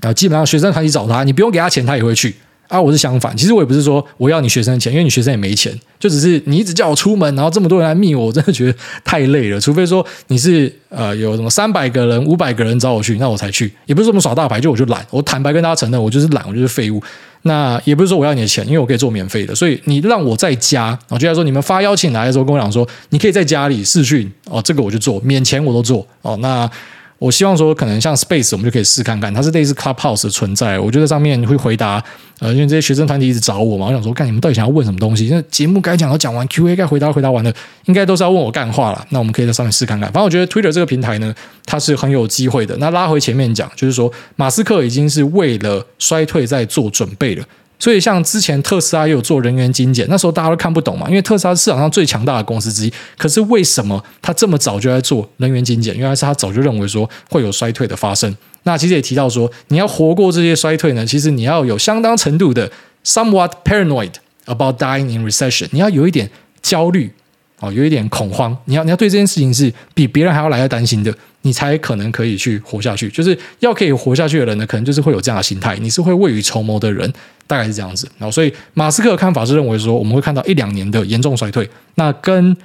[0.00, 2.34] 啊，基本上学生团体找他，你不用给他钱，他也会去。
[2.68, 9.58] 啊，我是相反，其实我也不是说我要你学生的钱，因为你学生也没钱，就只是你一直叫我出门，然后这么多人来密我，我真的觉得太累了。
[9.58, 13.72] 除非说你是呃有什么三百个人、五百个人找我去，那我才去。
[13.86, 15.04] 也不是说我们耍大牌，就我就懒。
[15.10, 17.02] 我坦白跟大家承认，我就是懒，我就是废物。
[17.42, 19.54] 那也不是说我要你的钱，因为我可以做免费的。
[19.54, 26.36] 所以你让我在家，我就在说你们发邀请来的时候跟我讲说，你可以在家里试训哦，这个我就做，免钱我都做哦。
[26.42, 26.70] 那。
[27.18, 30.78] 我希望说，可能像 Space，我们就可以试看看，它是类似 Clubhouse 的存在。
[30.78, 32.02] 我觉得上面会回答，
[32.38, 35.28] 呃，因为这些学生团体一直找我嘛，我想说，看你们到底想要问什么东西？
[35.30, 37.52] 那节目该讲都讲完，Q&A 该回答回答完了，
[37.86, 39.04] 应该都是要问我干话了。
[39.10, 40.08] 那我们可以在上面试看看。
[40.12, 41.34] 反正我觉得 Twitter 这个平台呢，
[41.66, 42.76] 它是很有机会的。
[42.76, 47.44] 那拉回前面讲，就是说，马斯克已经是为了衰退在做准备了。
[47.78, 52.92] 所以，像之前特斯拉也有做人员精简，那时候大家都看不懂嘛，因为特斯拉是市场上最强大的公司之一。
[53.16, 55.96] 可是为什么他这么早就在做人员精简？
[55.96, 58.36] 原来是他早就认为说会有衰退的发生。
[58.64, 62.70] 那其实也提到说，你要活过这些衰退呢，其实你要有相当程度的
[63.04, 64.12] somewhat paranoid
[64.46, 66.28] about dying in recession，你要有一点
[66.60, 67.12] 焦虑。
[67.60, 73.08] 哦，有一点恐慌，你要你要对这件事情是比别人还要来的担心的，你才可能可以去活下去。
[73.08, 77.12] 就是要可以活下去的人呢，可能就是会有这样的心态，你是会未雨绸缪的人，
[77.46, 78.08] 大概是这样子。
[78.18, 82.56] 然后，所以马斯克的看法是认为说，我们会看到一两年的严重衰退，那跟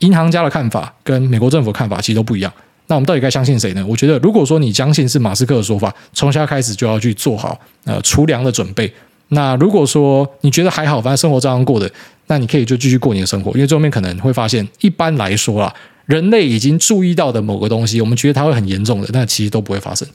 [0.00, 2.52] 银行家的看法、跟美国政府看法其实都不一样。
[2.88, 3.82] 那我们到底该相信谁呢？
[3.88, 8.92] 我觉得，如果说你相信是马斯克的说法，从现在开始就要去做好呃储粮的准备。
[9.28, 11.90] 那如果说你觉得还好，反正生活照样过的，
[12.26, 15.74] 那你可以就继续过你的生活，因为最后面可能会发现，一般来说啊，
[16.06, 20.08] 人类已经注意到的某个东西，我们觉得它会很严重的，但其实都不会发生，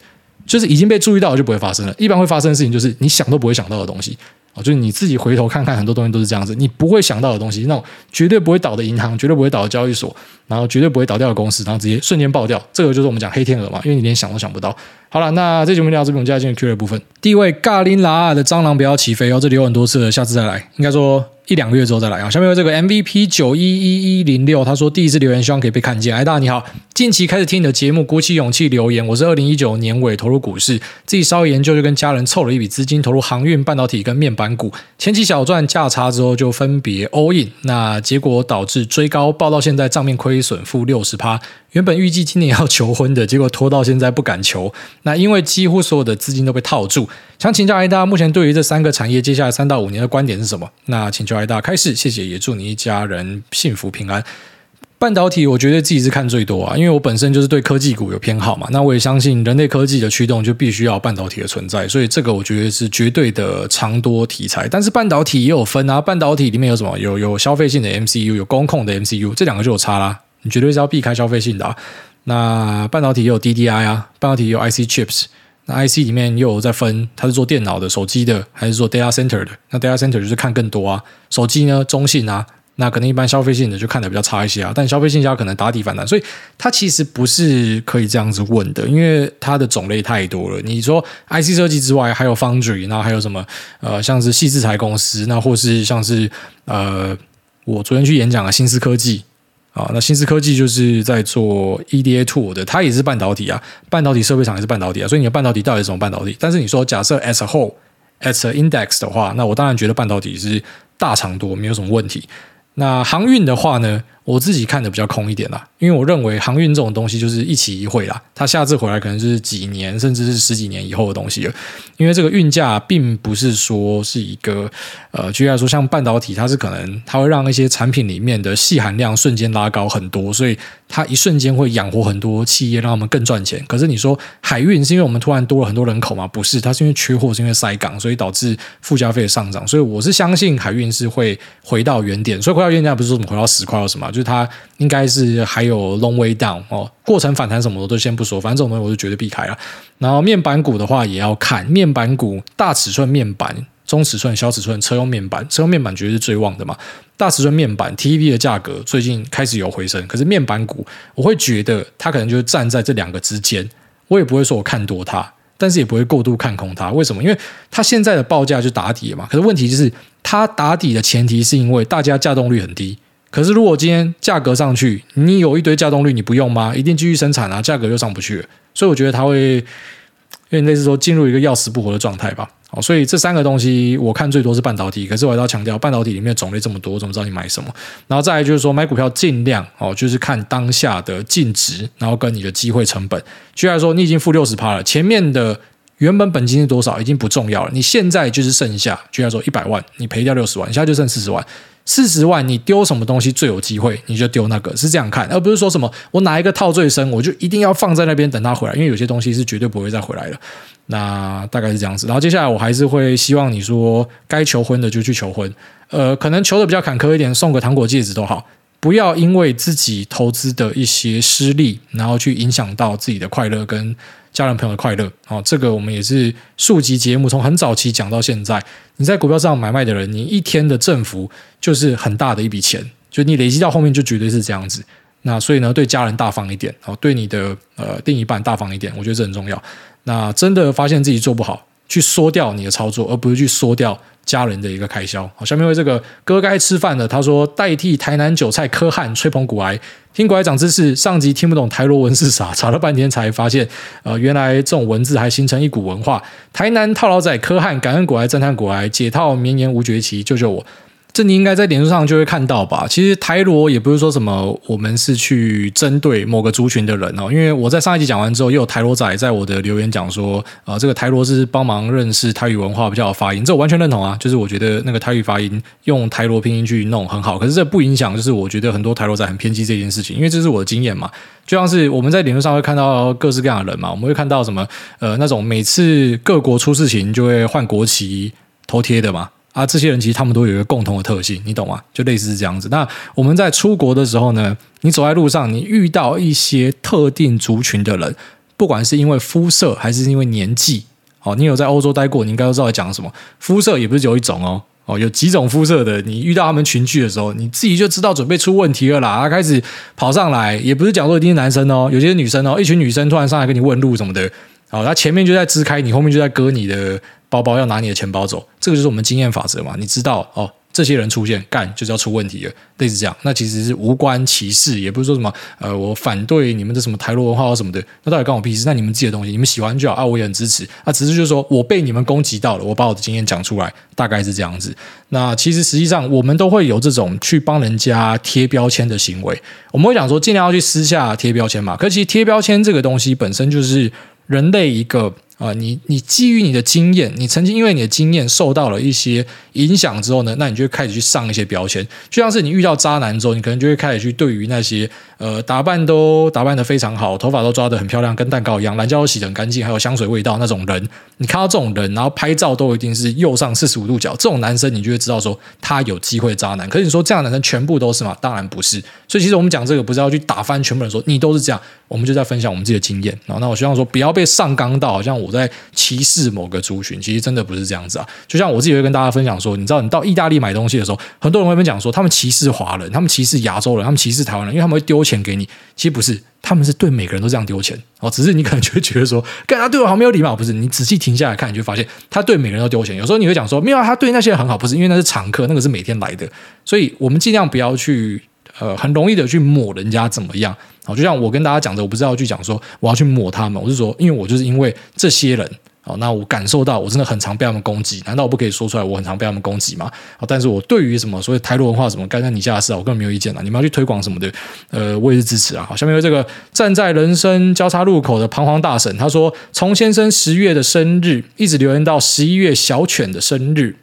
[0.46, 1.94] 就是已经被注意到了就不会发生了。
[1.98, 4.18] 一般会发生的事情就是你想都不会想到的东西
[4.54, 4.64] 啊。
[4.64, 10.16] 就是你自己回头看看，很多东西都是这样子，你不会想到的东西，那种绝对不会倒的银行，绝对不会倒的交易所，
[10.50, 14.76] 然后绝对不会倒掉的公司，然后直接瞬间爆掉，这个就是我们讲黑天鹅嘛，因为你连想都想不到。
[15.08, 17.02] 好了，那这节目聊到这边，我们接下来进入 Q&A 部分。
[17.22, 21.24] 第一位尬拎拉的蟑螂不要起飞哦，这里有很多次了，下次再来，应该说。
[21.48, 22.30] 一两个月之后再来啊！
[22.30, 26.16] 下面有这个 MVP 九一一一零六，他说第一次留言，希望可以被看见。
[26.16, 29.04] 哎，大家你好，近期开始听你的节目，鼓起勇气留言。
[29.08, 41.40] 我是二零一九年尾投入股市，自己稍微研究，就跟家人凑了一笔资金投入航运、半导体跟面板股，前期小赚价差之后就分别 all in，那结果导致追高，报到现在账面亏损负六十趴。
[41.72, 44.74] 原本预计今年要求婚的，结果拖到现在不敢求。
[45.04, 50.70] 那因为几乎所有的资金都被套住，想请教艾大，目前对于这三个产业接下来三到五年的观点是什么？
[50.86, 54.24] 那请求艾大开始，谢谢，也祝你一家人幸福平安。
[54.98, 58.68] 半导体，我觉得自己是看最多啊，因为我本身就是对科技股有偏好嘛。
[58.70, 64.68] 那我也相信人类科技的驱动就必须要半导体的存在，所以这个我觉得是绝对的长多题材。
[64.68, 67.00] 但是半导体也有分啊，半导体里面有什么？
[67.00, 70.20] 有有消费性的 MCU，有工控的 MCU，这两个就有差啦。
[70.42, 71.76] 你绝对是要避开消费性的啊。
[72.26, 75.26] 那半导体也有 DDI 啊，半导体也有 IC chips。
[75.66, 79.52] 那 IC 里面又有在分，它是做电脑的、手机的，还是做 data center 的？
[79.70, 81.04] 那 data center 就是看更多啊。
[81.30, 82.46] 手机呢，中性啊。
[82.76, 84.72] 那可能一般消费性的就看的比较差一些啊。
[84.74, 86.24] 但消费性家可能打底反弹，所以
[86.58, 90.62] 它其实不是可以这样子问的，因为它的种类太多了。
[90.62, 93.46] 你说 IC 设计之外，还有 foundry，然后还有什么？
[93.82, 96.32] 呃，像是矽智财公司，那或是像是
[96.66, 97.16] 呃，
[97.66, 99.24] 我昨天去演讲的新思科技。
[99.72, 106.36] 啊，那新思科技就是在做 EDA Two 的，它也是半导体啊，半导体设备厂也是半导体啊，所以你的半导体到底是什么半导体？
[106.40, 107.74] 但是你说假设 as a whole
[108.22, 110.62] as a index 的话，那我当然觉得半导体是
[110.98, 112.28] 大厂多，没有什么问题。
[112.76, 121.54] 那航运的话呢，我自己看的比较空一点啦，因为我认为航运这种东西就是一期一会啦，它下次回来可能就是几年甚至是十几年以后的东西了。
[121.98, 124.70] 因为这个运价并不是说是一个
[125.10, 130.56] 呃，举例来说，像半导体，它是可能它会让一些产品里面的细含量瞬间拉高很多，所以
[130.88, 133.66] 它一瞬间会养活很多企业，让他们更赚钱。
[133.68, 136.28] 可是你说海运是因为我们突然多了很多人口吗？
[136.28, 139.68] 不是，它是因为缺货，是因为塞港，所以导致附加费上涨。
[139.68, 144.08] 所以我是相信海运是会回到原点，所以回到原点不是说怎么回到十块或什么。
[144.12, 149.58] 就是它应该是还有 long way down 哦，过程反弹什么的都先不说，反正这种东西我就绝对避开了。
[149.98, 153.56] 然后面板股的话也要看面板股，大尺寸面板、
[153.86, 156.78] 中尺寸、小尺寸车用面板，车用面板绝对是最旺的嘛。
[157.18, 163.68] 大尺寸面板 TV 的价格最近开始有回升，可是面板股我会觉得它可能就是站在这两个之间，
[164.08, 166.90] 我也不会说我看多它，但是也不会过度看空它。
[166.92, 167.22] 为什么？
[167.22, 167.38] 因为
[167.70, 169.28] 它现在的报价就打底了嘛。
[169.30, 169.92] 可是问题就是
[170.24, 172.98] 它打底的前提是因为大家价动率很低。
[173.32, 176.74] 可是，如果今天价格上去，你有一堆稼动率，你不用吗？
[176.76, 178.46] 一定继续生产啊，价格又上不去了。
[178.74, 179.56] 所以我觉得它会
[180.50, 182.50] 有点类似说进入一个要死不活的状态吧。
[182.72, 185.06] 好，所以这三个东西我看最多是半导体。
[185.08, 187.72] 可是我还要强调，半导体里面种类这么多，我怎么知道你买什么？
[188.08, 193.22] 然后再来就是说，买股票尽量哦，就是看当下的净值，然后跟你的机会成本。
[193.54, 195.60] 居然说，你已经负六十趴了，前面的
[195.98, 201.46] 原本本金是多少已经不重要了，你现在就是剩下，居然说一百万，你赔掉六十万，你现在就剩四十万。
[201.90, 210.38] 四十万，你丢什么东西最有机会，你就丢那个，是这样看，而不是说什么我哪一个套最深，我就一定要放在那边等它回来，因为有些东西是绝对不会再回来了。
[210.86, 212.06] 那大概是这样子。
[212.06, 215.52] 然后接下来我还是会希望你说该求婚的就去求婚，
[215.90, 218.46] 呃，可能求的比较坎坷一点，送个糖果戒指都好，
[218.80, 223.96] 不要因为自己投资的一些失利，然后去影响到自己的快乐跟。
[224.32, 228.64] 家人朋友的快乐，哦，这个我们也是数集节目，从很早期讲到现在。
[228.98, 231.30] 你在股票上买卖的人，你一天的振幅
[231.62, 234.84] 就是很大的一笔钱，就你累积到后面就绝对是这样子。
[235.24, 239.62] 那所以呢，对家人大方一点，哦，对你的呃另一半大方一点，我觉得这很重要。
[240.04, 245.30] 那真的发现自己做不好，去缩掉你的操作，而不是去缩掉家人的一个开销。
[245.36, 249.80] 好，下面为这个哥该吃饭的，他说代替台南韭菜柯汉吹捧古癌。
[250.14, 253.68] 听古癌长知识，上集听不懂台罗文是啥，查了半天才发现，
[254.04, 256.22] 呃，原来这种文字还形成一股文化。
[256.52, 260.66] 台南套牢仔柯汉，感恩古癌，赞叹古癌，解套绵延无绝期，救救我。
[261.12, 262.86] 这你应该在脸书上就会看到吧？
[262.88, 274.16] 其实台罗也不是说什么我们是去针对某个族群的人哦，因为我在上一集讲完之后，又有台罗仔在我的留言讲说，呃，这个台罗是帮忙认识台语文化比较好发音，这我完全认同啊。
[274.20, 281.10] 就是我觉得那个台语发音用台罗拼音去弄很好，可是这不影响，就是我觉得很多台罗仔很偏激这件事情，因为这是我的经验嘛。
[281.46, 284.66] 就像是我们在脸书上会看到各式各样的人嘛，我们会看到什么
[285.00, 288.32] 呃那种每次各国出事情就会换国旗
[288.68, 289.32] 头贴的嘛。
[289.52, 291.82] 啊，这些人其实他们都有一个共同的特性，你懂吗？
[291.92, 292.70] 就类似是这样子。
[292.70, 298.16] 那我们在出国的时候呢，你走在路上，你遇到一些特定族群的人，
[298.56, 300.86] 不管是因为肤色还是因为年纪，
[301.24, 303.12] 哦，你有在欧洲待过，你应该都知道在讲什么。
[303.40, 306.00] 肤色也不是只有一种哦，哦，有几种肤色的。
[306.04, 309.20] 你遇到他们群聚的时候，你自己就知道准备出问题了啦。
[309.20, 309.62] 他开始
[309.98, 314.30] 跑上来，也不是讲说一定是男生哦，有些女生哦，一群女生突然上来跟你问路什么的，
[314.70, 317.02] 哦，他前面就在支开你，后面就在割你的。
[317.30, 319.76] 包包要拿你的钱包走，这个就是我们经验法则嘛。
[319.78, 323.16] 你知道哦，这些人出现干就是要出问题了，类似这样。
[323.22, 327.84] 那其实是无关歧视，也不是说什么呃，我反对你们的什么台罗文化或什么的。
[328.04, 328.64] 那到底关我屁事？
[328.66, 330.68] 那你们自己的东西，你们喜欢就好啊，我也很支持。
[330.86, 334.76] 那只是就是说我被你们攻击到了，我把我的经验讲出来，大概是这样子。
[335.10, 339.40] 那其实实际上我们都会有这种去帮人家贴标签的行为。
[339.72, 341.78] 我们会讲说尽量要去私下贴标签嘛。
[341.78, 343.92] 可其实贴标签这个东西本身就是
[344.26, 345.14] 人类一个。
[345.40, 360.86] 啊，你你基于你的经验，你曾经因为你的经验受到了一些影响之后呢，那你就会开始去上一些标签，就像是你遇到渣男之后，你可能就会开始去对于那些呃打扮都打扮得非常好，头发都抓得很漂亮，跟蛋糕一样，懒觉都洗得很干净，还有香水味道那种人，
[361.20, 366.68] 你看到这种人，然后拍照都一定是右上四十五度角，这种男生你就会知道说他有机会渣男。
[366.68, 368.14] 可是你说这样的男生全部都是吗？
[368.20, 368.84] 当然不是。
[369.08, 373.20] 所以其实我们讲这个不是要去打翻全部人说你都是这样，我们就在分享我们自己的经验。
[373.26, 375.30] 然后那我希望说不要被上纲到好像我。
[375.30, 378.08] 在歧视某个族群，其实真的不是这样子啊。
[378.28, 385.46] 就像我自己会跟大家分享说，你知道，你到意大利买东西的时候，很多人会跟讲说，他们歧视华人，他们歧视亚洲人，他们歧视台湾人，因为他们会丢钱给你。
[385.76, 388.10] 其实不是，他们是对每个人都这样丢钱哦。
[388.10, 390.36] 只是你可能就会觉得说，干他对我好没有礼貌。
[390.36, 392.98] 不是，你仔细停下来看，你就发现他对每个人都丢钱。
[392.98, 396.28] 有时候你会讲说，没有，他对那些人很好，不是因为那是常客，那个是每天来的。
[396.66, 398.24] 所以我们尽量不要去。
[398.58, 400.54] 呃，很容易的去抹人家怎么样？
[400.96, 405.50] 就像我跟大家讲的，我不是要去讲说我要去抹他们，我是说，因为我就是因为这些人
[405.82, 409.90] 好，那我感受到我真的很常被他们攻击，难道我不可以说出来我很常被他们攻击吗？
[410.18, 414.32] 好，但是我对于什么所谓台独文化什么干在你下的事啊，我根本没有意见啊，你们要去推广什么的，
[414.70, 415.66] 呃，我也是支持啊。
[415.68, 423.76] 好，下面有这个站在人生交叉路口的彷徨大神，他说从先生十月的生日一直留言到十一月小犬的生日，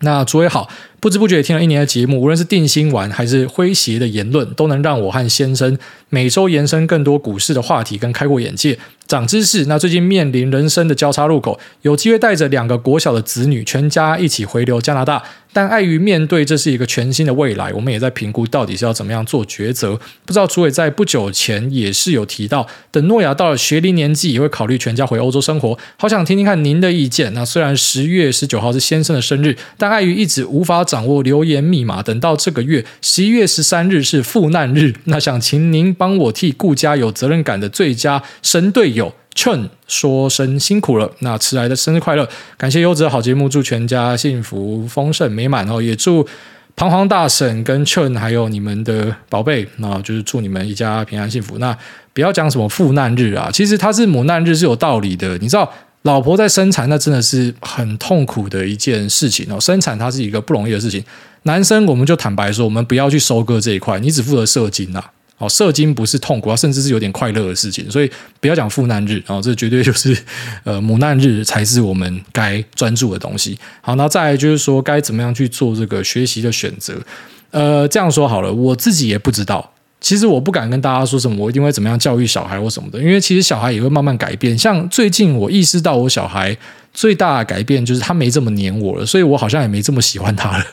[0.00, 0.68] 那诸位好。
[1.00, 5.78] 不知不觉听了一年的节目，无论是定心丸还是诙谐的言论，都能让我和先生
[6.08, 9.66] 每周延伸更多股市的话题跟开阔眼界、长知识。
[9.66, 15.22] 那最近面临人生的交叉路口，有机会带着两个国小的子女，全家一起回流加拿大。
[15.50, 19.98] 但碍于面对这是一个全新的未来，我们也在评估到底是要怎么样做抉择。
[20.26, 25.76] 不知道楚伟在不久前也是有提到，等诺亚到了学龄年纪，也会考虑全家回欧洲生活。
[25.96, 27.32] 好想听听看您的意见。
[27.32, 41.12] 那虽然十月十九号是先生的生日，但碍于一直无法掌握留言密码，等到这个月十一月十三日是赴难日，那想请您帮我替顾家有责任感的最佳神队友 Chen 说声辛苦了。
[41.18, 42.26] 那迟来的生日快乐，
[42.56, 46.26] 感谢优质的好节目，祝全家幸福丰盛美满哦，也祝
[46.74, 51.58] 彷徨大婶跟 Chen 还有你们的宝贝，那就是祝你们一家平安幸福。
[51.58, 51.76] 那
[52.14, 55.70] 不要讲什么赴难日啊，其实它是母难日是有道理的，你知道。
[56.02, 59.60] 老婆在生产，那真的是很痛苦的一件事情哦。
[59.60, 61.04] 生产它是一个不容易的事情。
[61.42, 65.02] 男生我们就坦白说，我们不要去收割这一块，你只负责射精呐。
[65.38, 67.88] 哦，射精不是痛苦，甚至是有点快乐的事情。
[67.88, 70.16] 所以不要讲父难日哦，这绝对就是
[70.64, 73.56] 呃母难日才是我们该专注的东西。
[73.80, 76.94] 好，那再来就是说该怎么样去做这个学习的选择。
[77.50, 79.72] 呃，这样说好了，我自己也不知道。
[80.00, 84.56] 其实我不敢跟大家说什么，我一定会怎么样教育小孩或什么的，因为其实小孩也会慢慢改变。
[84.56, 86.56] 像最近我意识到，我小孩
[86.94, 90.64] 最大的改变就是他没这么黏我了，所以我好像也没这么喜欢他了。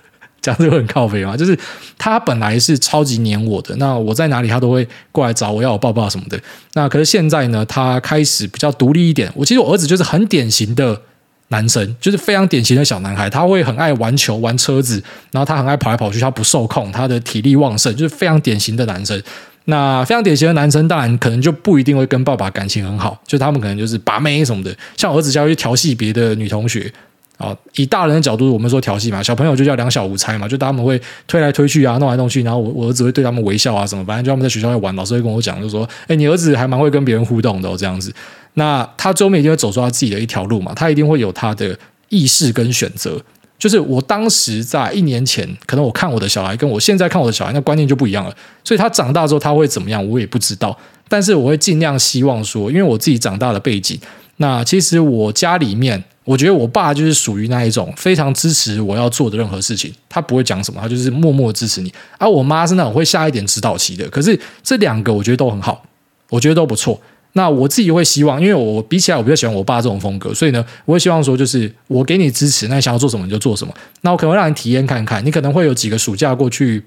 [0.41, 1.35] 这样子很靠北嘛？
[1.35, 1.57] 就是
[1.97, 6.39] 他本来是超级黏我的，那我在哪里他都会过来找我要我抱抱什么的。
[6.73, 9.31] 那可是现在呢，他开始比较独立一点。
[9.35, 11.01] 我其实我儿子就是很典型的。
[11.49, 19.21] 男生就是非常典型的小男孩，他会很爱玩球、玩车子，然后他很爱跑来跑去，他不受控，他的体力旺盛，就是非常典型的男生。
[19.65, 24.75] 那非常典型的男生，当然可能就不一定会跟爸爸感情很好，就他们可能就是把妹什么的。
[24.95, 26.91] 像儿子就要去调戏别的女同学
[27.37, 38.13] 啊，以大人的角度，我们说调戏嘛，小朋友就叫两小无猜嘛，就他们会推来推去啊，弄来弄去，然后我我儿子会对他们微笑啊什么，反正就他们在学校会玩，老师会跟我讲，就说：“哎，你儿子还蛮会跟别人互动的，这样子。”
[38.55, 41.77] 那他最后一定会走出他自己的一条路嘛，他一定会有他的。
[42.09, 43.19] 意识跟选择，
[43.57, 48.33] 就是我当时在一年前，可能我看我的小孩，跟我现在看我的小孩，那观念就不一样了。
[48.63, 50.77] 所以他长大之后他会怎么样，我也不知道。
[51.09, 53.99] 但是我会尽量希望说，因为我自己长大的背景，
[54.37, 61.91] 那其实我家里面，我觉得我爸就是属于那一种非常支持我要做的任何事情，他不会讲什么，他就是默默支持你。
[62.19, 64.07] 而我妈是那种会下一点指导棋的。
[64.09, 65.83] 可是这两个我觉得都很好，
[66.29, 67.01] 我觉得都不错。
[67.37, 73.73] 那我自己会希望，因为我比起来，我比较喜欢我爸这种风格，所以呢，我会希望说，就是我给你支持，那你想要做什么你就做什么。
[74.01, 76.81] 那我可能会让你体验看看，你可能会有几个暑假过去，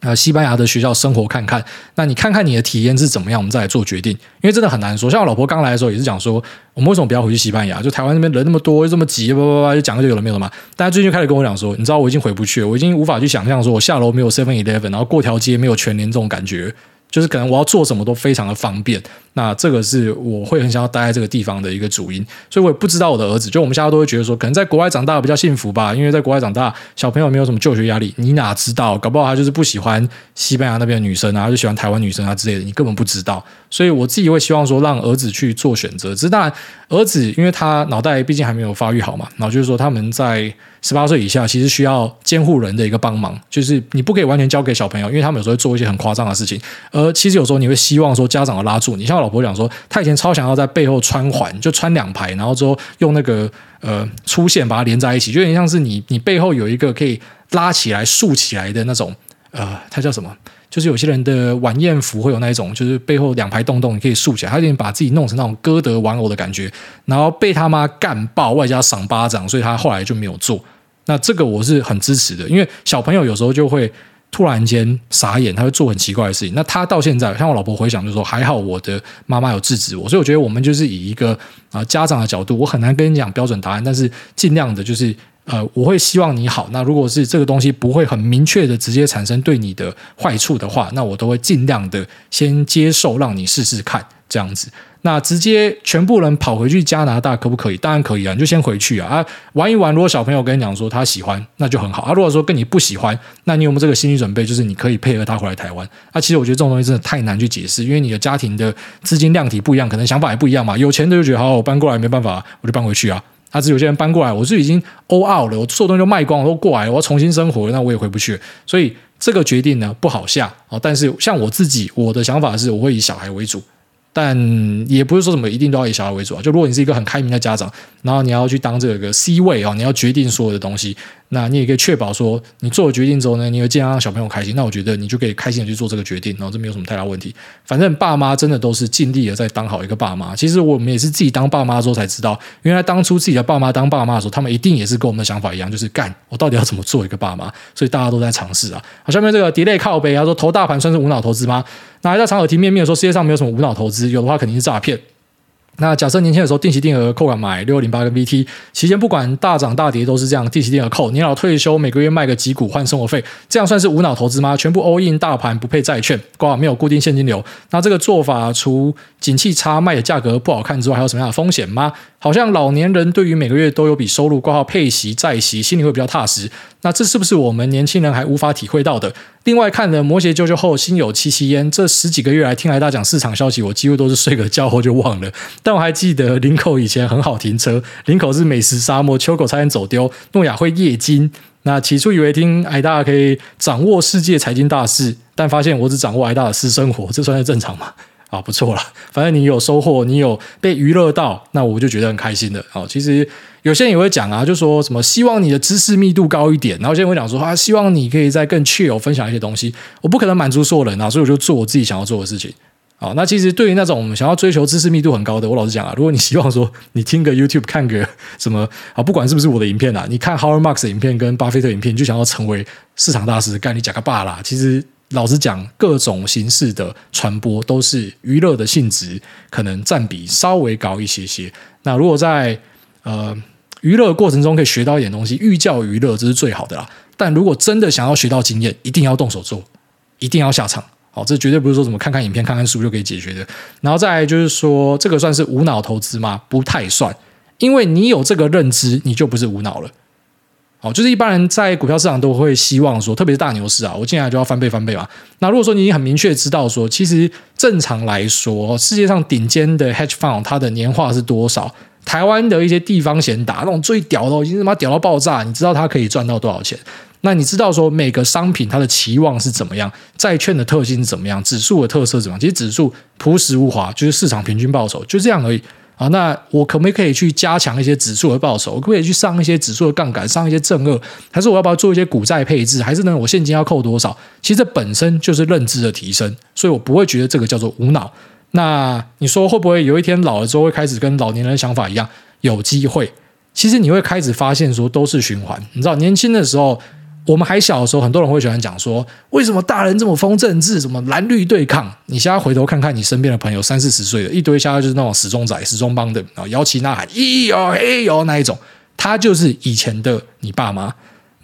[0.00, 1.62] 呃，西班牙的学校生活看看。
[1.96, 4.12] 那你看看你的体验是怎么样，我们再来做决定。
[4.40, 5.10] 因为真的很难说。
[5.10, 7.82] 像我老婆刚来的时候也是讲说，我们为什么不要回去西班牙？
[7.82, 10.50] 就台湾那边人那么多，又这么挤，叭叭叭，就讲个就有了没有了嘛。
[10.76, 16.74] 大家最近就开始跟我讲说，你知道我已经回不去了，我已经无法去想象说我下楼没有 Seven Eleven，然后过条街没有全年这种感觉。
[17.14, 19.00] 就是可能我要做什么都非常的方便，
[19.34, 36.52] 那这个是我会很想要待在这个地方的一个主因，所以我也不知道我的儿子，就我们现在都会觉得说，可能在国外长大比较幸福吧，因为在国外长大，小朋友没有什么就学压力，你哪知道，搞不好他就是不喜欢西班牙那边的女生啊，就喜欢台湾女生啊之类的，你根本不知道，所以我自己会希望说，让儿子去做选择，只是当然，
[36.88, 40.52] 儿子因为他脑袋毕竟还没有发育好嘛，然后就是说他们在。
[40.86, 46.60] 十八岁以下其实需要监护人的一个帮忙，就是你不可以完全交给小朋友，因为他们有时候会做一些很夸张的事情。
[46.90, 57.18] 而其实有时候你会希望说家长要拉住你，像我老婆讲说，她以前超想要在背后穿环，就穿两排，然后之后用那个呃粗线把它连在一起，就有点像是你你背后有一个可以
[57.52, 59.10] 拉起来竖起来的那种
[59.52, 60.36] 呃，它叫什么？
[60.68, 64.50] 就是有些人的晚宴服会有那一种，就是背后两排洞洞，你可以竖起来。
[64.50, 66.68] 他有点把自己弄成那种歌德玩偶的感觉，
[67.04, 70.62] 然后被他妈干爆，外加赏巴掌，所以他后来就没有做。
[71.06, 73.90] 那这个我是很支持的，因为小朋友有时候就会
[74.30, 76.54] 突然间傻眼，他会做很奇怪的事情。
[76.54, 81.38] 那他到现在，像我老婆回想就说，还好我的妈妈有制止我，所以我觉得我们就是以一个
[81.70, 86.68] 啊家长的角度，我很难跟你讲标准答案，但是尽量的就是呃，我会希望你好。
[86.72, 94.04] 那如果是这个东西不会很明确的直接产生对你的坏处的话，那我都会尽量的先接受，让你试试看。
[94.28, 94.68] 这样子。
[95.02, 97.76] 那直接全部人跑回去加拿大可不可以？
[97.76, 99.94] 当然可以啊，你就先回去啊啊玩一玩。
[99.94, 102.12] 如果小朋友跟你讲说他喜欢，那就很好啊。
[102.14, 104.46] 如果说跟你不喜欢，那你有没有这个心理准备？
[104.46, 106.18] 就是你可以配合他回来台湾啊。
[106.18, 110.74] 其实我觉得这种东西真的太难去解释，因为你的家庭的资金量体不一样，可能想法也不一样嘛。
[110.78, 113.22] 有钱的就觉得好，我搬过来没办法，我就搬回去啊。
[113.50, 118.40] 他是有些人搬过来，我是已经 all out 了，我所有东西都卖光，我都过来了，我要重新生活，那我也回不去。
[118.64, 120.78] 所以这个决定呢不好下啊。
[120.80, 123.62] 但是像我自己，我的想法是，我会以小孩为主。
[124.14, 124.34] 但
[124.88, 126.40] 也不是说什么一定都要以小孩为主啊。
[126.40, 130.96] 就如果你是一个很开明的家长，然后你要去当这个 C 位啊，你要决定所有的东西，
[131.34, 134.56] 那你也可以确保说，你做了决定之后呢，你会尽量让小朋友开心。
[134.56, 137.34] 那我觉得你就可以开心的去做这个决定，然后这没有什么太大问题。
[137.66, 140.34] 反正爸妈真的都是尽力的在当好一个爸妈。
[140.34, 147.52] 其实我们也是自己当爸妈之后才知道，原来当初自己的爸妈当爸妈的时候，他们一定也是跟我们的想法一样，就是干我到底要怎么做一个爸妈。
[147.74, 148.82] 所以大家都在尝试啊。
[149.02, 151.64] 好，下面这个 delay 靠北，他说投大盘算是无脑投资吗？
[152.02, 154.98] 那还在长耳提面面说世界上没有什么无脑投资，有的话肯定是诈骗。
[155.78, 161.10] 那假设年轻的时候定期定额扣款买六零八跟 VT，期间不管大涨大跌都是这样定期定额扣。
[161.10, 164.56] 年老退休每个月卖个几股换生活费，这样算是无脑投资吗？
[164.56, 167.44] 全部 all in 大盘不配债券，挂号没有固定现金流。
[167.70, 171.92] 那这个做法除景气差卖的价格不好看之外，还有什么样的风险吗？
[172.18, 176.50] 好像老年人对于每个月都有笔收入挂号配息债息，心里会比较踏实。
[176.82, 179.12] 那这是不是我们年轻人还无法体会到的？
[179.44, 181.70] 另外看了《魔鞋啾啾》后，心有戚戚焉。
[181.70, 185.30] 这十几个月来听来大讲市场消息，我几乎都是睡个觉后就忘了。
[185.62, 191.30] 但我还记得林口以前很好停车，林口是美食沙漠，秋口差点走丢，诺亚会夜金。
[191.64, 197.92] 那起初以为听矮大可以掌握世界财经大事，但发现我只掌握矮大的私生活，这算是正常吗？
[198.34, 198.80] 啊，不错了，
[199.12, 202.64] 反正你有收获，你有被娱乐到，那我就觉得很开心的。
[202.68, 203.26] 好，其实
[203.62, 209.72] 有些人也会讲啊，就说什么希望你的知识密度高一点，然后有些人会讲说啊，希望你可以再更确有分享一些东西。
[210.02, 212.52] 我不可能满足所有人啊，所以我就做我自己想要做的事情。
[212.98, 218.08] 啊，那其实对于那种想要追求知识密度很高的，我老实讲啊，如果你希望说你听个 YouTube 看个
[218.38, 222.66] 什么啊，不管是不是我的影片啊，你看 Howard Marks 影片跟巴菲特影片，你就想要成为
[222.96, 224.82] 市场大师，干你讲个爸啦，其实。
[225.14, 231.50] 老实讲，各种形式的传播都是娱乐的性质，可能占比稍微高一些些。
[231.84, 232.58] 那如果在
[233.02, 233.34] 呃
[233.80, 236.88] 娱乐过程中可以学到一点东西，寓教于乐，这是最好的啦。
[237.16, 239.62] 但如果真的想要学到经验，一定要动手做，
[240.18, 240.82] 一定要下场。
[241.10, 243.46] 好，这绝对不是说什么看看影片、看看书就可以解决的。
[243.80, 246.42] 然后再就是说，这个算是无脑投资吗？
[246.48, 247.14] 不太算，
[247.58, 249.88] 因为你有这个认知，你就不是无脑了。
[250.84, 255.08] 哦，就是一般人在股票市场都会希望说，特别是大牛市啊，我进来就要翻倍翻倍嘛。
[255.38, 261.74] 那如果说你已经很明确知道说，其实正常来说，世界上顶尖的 hedge fund 它的年化是多少？
[262.04, 266.78] 台湾的一些地方闲打那种最屌的，已经他妈屌到爆炸，你知道它可以赚到多少钱？
[267.22, 269.90] 那你知道说每个商品它的期望是怎么样？
[270.18, 271.42] 债券的特性是怎么样？
[271.42, 272.40] 指数的特色是怎么样？
[272.40, 275.62] 其实指数朴实无华，就是市场平均报酬，就这样而已。
[275.96, 278.72] 啊，那我可不可以去加强一些指数的报酬？
[278.72, 281.00] 我可不可以去上一些指数的杠杆，上一些正二？
[281.30, 282.82] 还是我要不要做一些股债配置？
[282.82, 284.16] 还是呢，我现金要扣多少？
[284.42, 288.12] 其实这本身就是认知的提升，所以我不会觉得这个叫做无脑。
[288.50, 292.08] 那你说会不会有一天老了之后会开始跟老年人的想法一样？
[292.40, 293.12] 有机会。
[293.52, 295.60] 其实你会开始发现说都是循环。
[295.74, 296.80] 你知道，年轻的时候。
[297.26, 301.90] 我们还小的时候，很多人会喜欢讲说，为什么大人这么疯政治，什么蓝绿对抗？
[302.06, 308.58] 你现在回头看看你身边的朋友，三四十岁的一堆，现在就是那种死忠仔、死忠帮的，然后摇旗呐喊，咿哟嘿哟那一种，
[308.96, 310.94] 他就是以前的你爸妈。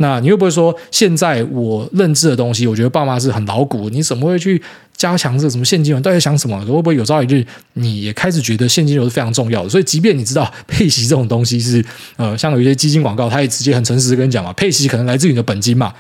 [0.03, 4.61] 那你会不会说，现在我认知的东西，我觉得爸妈是很老古，你怎么会去
[4.97, 6.01] 加强这什么现金流？
[6.01, 6.59] 到底想什么？
[6.61, 9.69] 会不会有朝一日你也开始觉得现金流是非常重要的？
[9.69, 11.85] 所以，即便你知道配息这种东西是
[12.17, 15.93] 呃，像有一些基金广告，他也直接很诚实的跟你讲嘛，配息可能来自于你的本金嘛，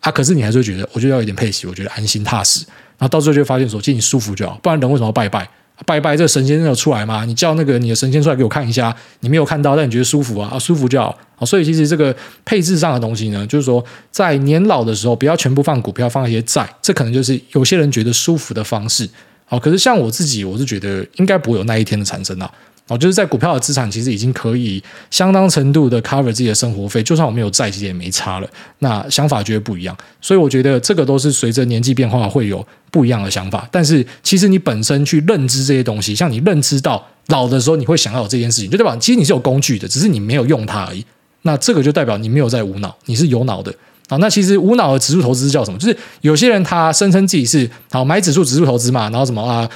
[0.00, 2.64] 啊，可是你还是会觉得，我觉得要有点配息，我觉得安心踏实，
[2.98, 5.48] 然后到最后就发现说，其实你舒服就好，不然人为什么要拜拜？
[5.84, 7.24] 拜拜，这神仙真的出来吗？
[7.24, 10.48] 你叫那个你的神仙出来给我看一下，你没有看到，但你觉得舒服啊？
[10.52, 11.16] 啊，舒服就好。
[11.44, 12.16] 所以其实这个
[12.46, 19.06] 配置上的东西呢，就是说在年老的时候，不要全部放股票，放一些债，这可能就是有些人觉得舒服的方式。
[19.44, 22.50] 好，可是像我自己，我是觉得应该不会有那一天的产生啊。
[22.88, 24.80] 哦，就是在股票的资产其实已经可以
[25.10, 28.48] 相当程度的 cover 自己的生活费，就算我没有债，其实也没差了。
[28.78, 33.68] 那想法绝对不一样，所以我觉得这个都是随着年纪变化会有不一样的想法。
[33.72, 41.04] 但是其实你本身去认知这些东西，像你认知到老的时候你会想要有这件事情，就代表其实你是有工具的，只是你没有用它而已。
[41.42, 43.74] 那这个就代表你没有在无脑，你是有脑的
[44.08, 44.16] 啊。
[44.18, 45.78] 那其实无脑的指数投资叫什么？
[45.78, 49.68] 就是有些人他声称自己是好买指数指数投资嘛，然后什么啊？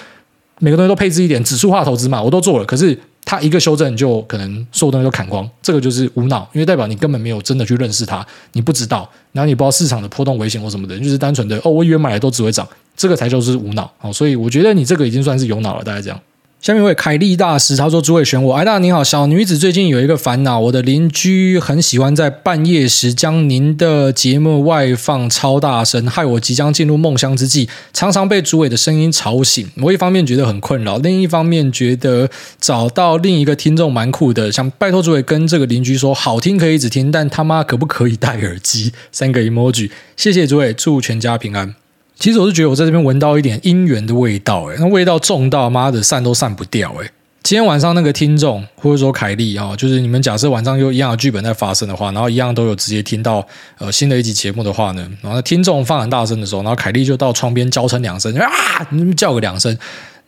[0.60, 2.64] 每个东西都配置一点，指数化投资嘛，我都做了。
[2.64, 13.90] 可是它一个修正就可能所有东西都砍光，这个就是无脑，因为代表你根本没有真的去认识它，你不知道，然后你不知道市场的波动危险或什么的，就是单纯的哦，我以为买来都只会涨，这个才就是无脑。
[13.98, 16.20] 好，所以我觉得你这个已经算是有脑了，大概这样。
[16.60, 29.66] 下面一位凯利大师，他说：“诸位选我，哎大你好，小女子最近有一个烦恼，我的邻居很喜欢在半夜时将您的节目外放超大声，害我即将进入梦乡之际，常常被诸位的声音吵醒。
[29.80, 32.28] 我一方面觉得很困扰，另一方面觉得
[32.60, 38.92] 找到另一个听众蛮酷的，想拜托诸位跟这个邻居说，好听可以一直听，但他妈可不可以戴耳机？
[39.10, 41.74] 三个 emoji，谢谢诸位，祝全家平安。”
[42.20, 47.10] 其实我是觉得我在这边闻到一点姻缘的味道，诶，那味道重到妈的散都散不掉，诶。
[47.42, 53.44] 今天晚上那个听众或者说凯莉啊，就是你们假设晚上有一样的剧本在发生的话，然后一样都有直接听到
[53.78, 58.46] 呃新的一集节目的话呢，然后听众放很大声的时候，然后凯莉就到窗边叫声两声啊，
[58.90, 59.74] 你们叫个两声。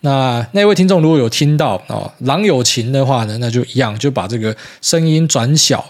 [0.00, 5.84] 那那位听众如果有听到哦，郎有情的话呢，那就一样就把这个声音转小，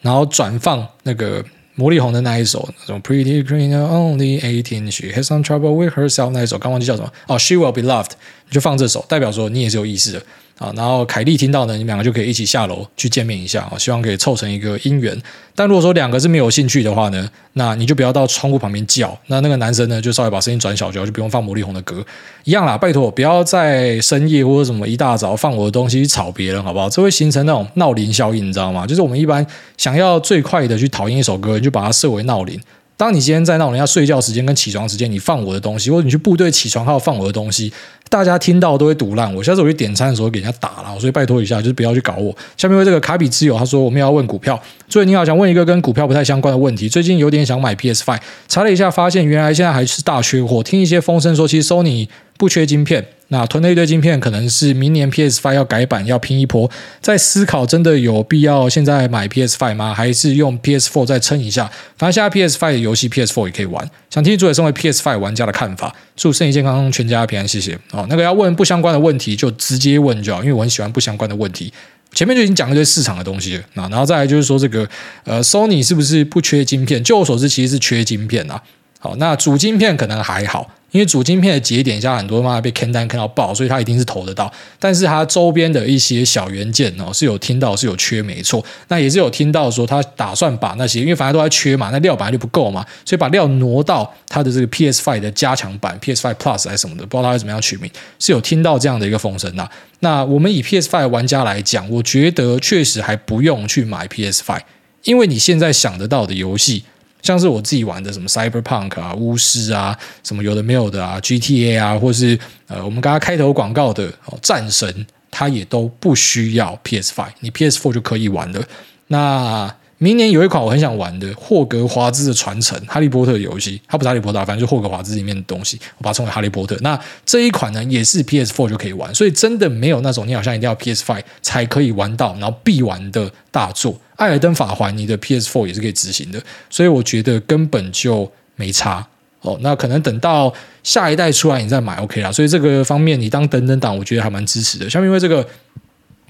[0.00, 1.44] 然后转放那个。
[1.80, 8.10] 魔力红的那一首，什么 Pretty Green Only Eighteen She Has Some Trouble With Herself 那一首，刚忘记叫什么哦，She Will Be Loved，
[8.48, 10.22] 你就放这首，代表说你也是有意思的。
[10.60, 15.18] 啊，然后凯莉听到呢，你们两个就可以一起下楼去见面一下啊，希望可以凑成一个姻缘。
[15.54, 19.18] 但如果说两个是没有兴趣的话呢，那你就不要到窗户旁边叫。
[19.28, 22.04] 那那个男生呢，就稍微把声音转小就，就不用放魔力红的歌。
[22.44, 26.90] 一样啦，拜托不要在深夜或者什么一大早放我的东西去吵别人，好不好？
[26.90, 28.86] 这会形成那种闹铃效应，你知道吗？
[28.86, 29.44] 就是我们一般
[29.78, 32.60] 想要最快的去讨厌一首歌，你就把它设为闹铃。
[33.00, 37.72] 当你今天在闹人家睡觉时间跟起床时间，你放我的东西，或者你去部队起床号放我的东西，
[38.10, 39.42] 大家听到都会堵烂我。
[39.42, 42.36] 下次我去点餐的时候给人家打了，所以拜托一下，就是不要去搞我。
[42.58, 46.90] 下面为这个卡比之友，他说我们要问股票，所以你好，想问一个跟股票不太相关的问题。
[46.90, 50.62] 最近有点想买 PS Five，查了一下，发现原来现在还是大缺货。
[50.62, 53.02] 听一些风声说，其实 Sony 不缺晶片。
[53.32, 56.68] 那囤了一堆晶片，可能是明年 PS Five 要改版，要拼一波。
[57.00, 59.94] 在思考，真的有必要现在买 PS Five 吗？
[59.94, 61.70] 还是用 PS Four 再撑一下？
[61.96, 63.88] 反正现在 PS Five 的游戏 PS Four 也可以玩。
[64.10, 65.94] 想听诸位身为 PS Five 玩家的看法。
[66.16, 67.78] 祝身体健康，全家平安，谢谢。
[67.92, 71.72] 哦，那个要问不相关的问题就直接问就好，因为我很喜欢不相关的问题。
[72.12, 73.62] 前面就已经讲了一堆市场的东西了。
[73.74, 74.84] 那然后再来就是说这个
[75.22, 77.02] 呃，Sony 是不是不缺晶片？
[77.04, 78.60] 就我所知，其实是缺晶片啊。
[78.98, 80.68] 好，那主晶片可能还好。
[80.90, 84.52] 因为主晶片的节点下很多嘛被砍单砍到爆，所以它一定是投得到。
[84.78, 88.64] 但是它周边的一些小元件哦，是有听到是有缺没错。
[88.88, 99.70] 那也是有听到说他打算把那些，因为反正都在缺嘛，那料本来就不够嘛，所以把料挪到它的这个 PS5 的加强版 PS5 Plus 还是什么的，不知道它会怎么样取名，是有听到这样的一个风声的。
[100.00, 104.60] 那我们以 PS5 玩家来讲，我觉得确实还不用去买 PS5，
[105.04, 106.84] 因为你现在想得到的游戏。
[107.22, 118.62] 像是我自己玩的什么 Cyberpunk 啊、巫师啊、什么有的没有的啊、GTA 啊，或是呃我们刚刚开头广告的哦战神，它也都不需要 PS Five，你 PS Four 就可以玩了。
[119.08, 126.74] 那明年有一款我很想玩的《霍格华兹的传承》哈利波特游戏，它不是哈利波特，反正就霍格华兹里面的东西，我把它称为哈利波特。
[126.80, 133.92] 那这一款呢，也是 PS4 就可以玩，所以真的没有那种你好像一定要 PS5 才可以玩到，然后必玩的大作。
[134.16, 139.06] 《艾尔登法环》你的 PS4 也是可以执行的，所以我觉得根本就没差
[139.42, 139.58] 哦。
[139.60, 140.50] 那可能等到
[140.82, 142.32] 下一代出来你再买 OK 啦。
[142.32, 144.88] 所以这个方面你当等等党，我觉得还蛮支持的。
[144.88, 145.46] 像因为这个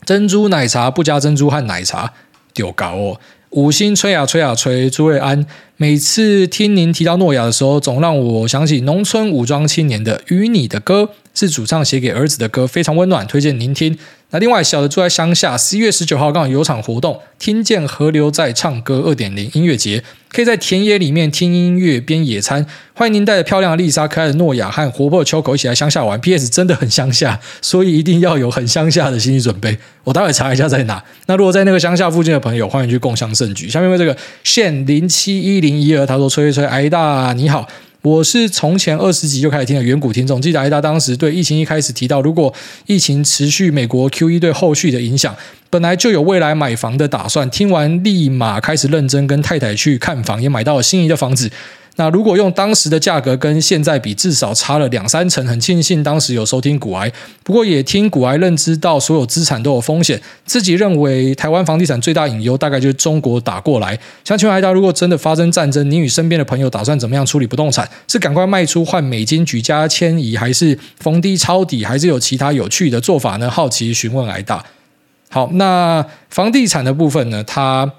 [0.05, 2.13] 珍珠奶茶不加珍珠和奶茶
[2.53, 3.21] 丢高哦。
[3.51, 5.45] 五星吹啊吹啊吹，诸位安。
[5.77, 11.03] 每次听您提到诺亚的时候，总让我想起农村武装青年的《与你的歌》，
[11.35, 13.97] 是主唱写给儿子的歌，非常温暖，推荐您听。
[14.33, 22.65] 那另外，小的住在乡下，十一月十九号刚好有场活动，听见河流在唱歌二点零音乐节，可以在田野里面听音乐边野餐。
[22.95, 26.21] 欢迎您带着漂亮的丽莎、可爱的诺亚和活泼的秋口一起来乡下玩。
[26.21, 26.49] P.S.
[26.49, 29.77] 真的很乡下，所以一定要有很乡下的心理准备。
[30.05, 31.03] 我待会查一下在哪。
[31.27, 33.69] 那如果在那个乡下附近的朋友，欢迎去共襄盛举。
[33.69, 37.67] 下面为这个现零七一零一二，他说：“吹一吹，挨大你好。”
[38.03, 42.53] 我是从前二十集就开始听的远古听众，记得艾达当时对疫情一开始提到，如果
[42.87, 45.37] 疫情持续，美国 QE 对后续的影响，
[45.69, 51.51] 本来就有未来买房的打算，听完立马开始认真跟太太去看房，也买到了心仪的房子。
[51.97, 55.47] 那如果用当时的价格跟现在比，至少差了两三成。
[55.47, 57.13] 很庆幸当时有收听股癌，
[57.43, 60.21] 不过也听股癌认知到所有资产都有风险。
[60.47, 63.99] 自己认为台湾房地产最大隐忧大概就是中国打过来。
[64.25, 67.89] 想请问艾达，如果真的发生战争，你与身边的朋友打算怎么样处理不动产？
[68.09, 73.51] 是赶快卖出换美金举家迁移，还是逢低抄底，还是有其他有趣的做法呢？
[73.51, 74.65] 好奇询问艾达。
[75.29, 77.43] 好，那房地产的部分呢？
[77.45, 77.91] 它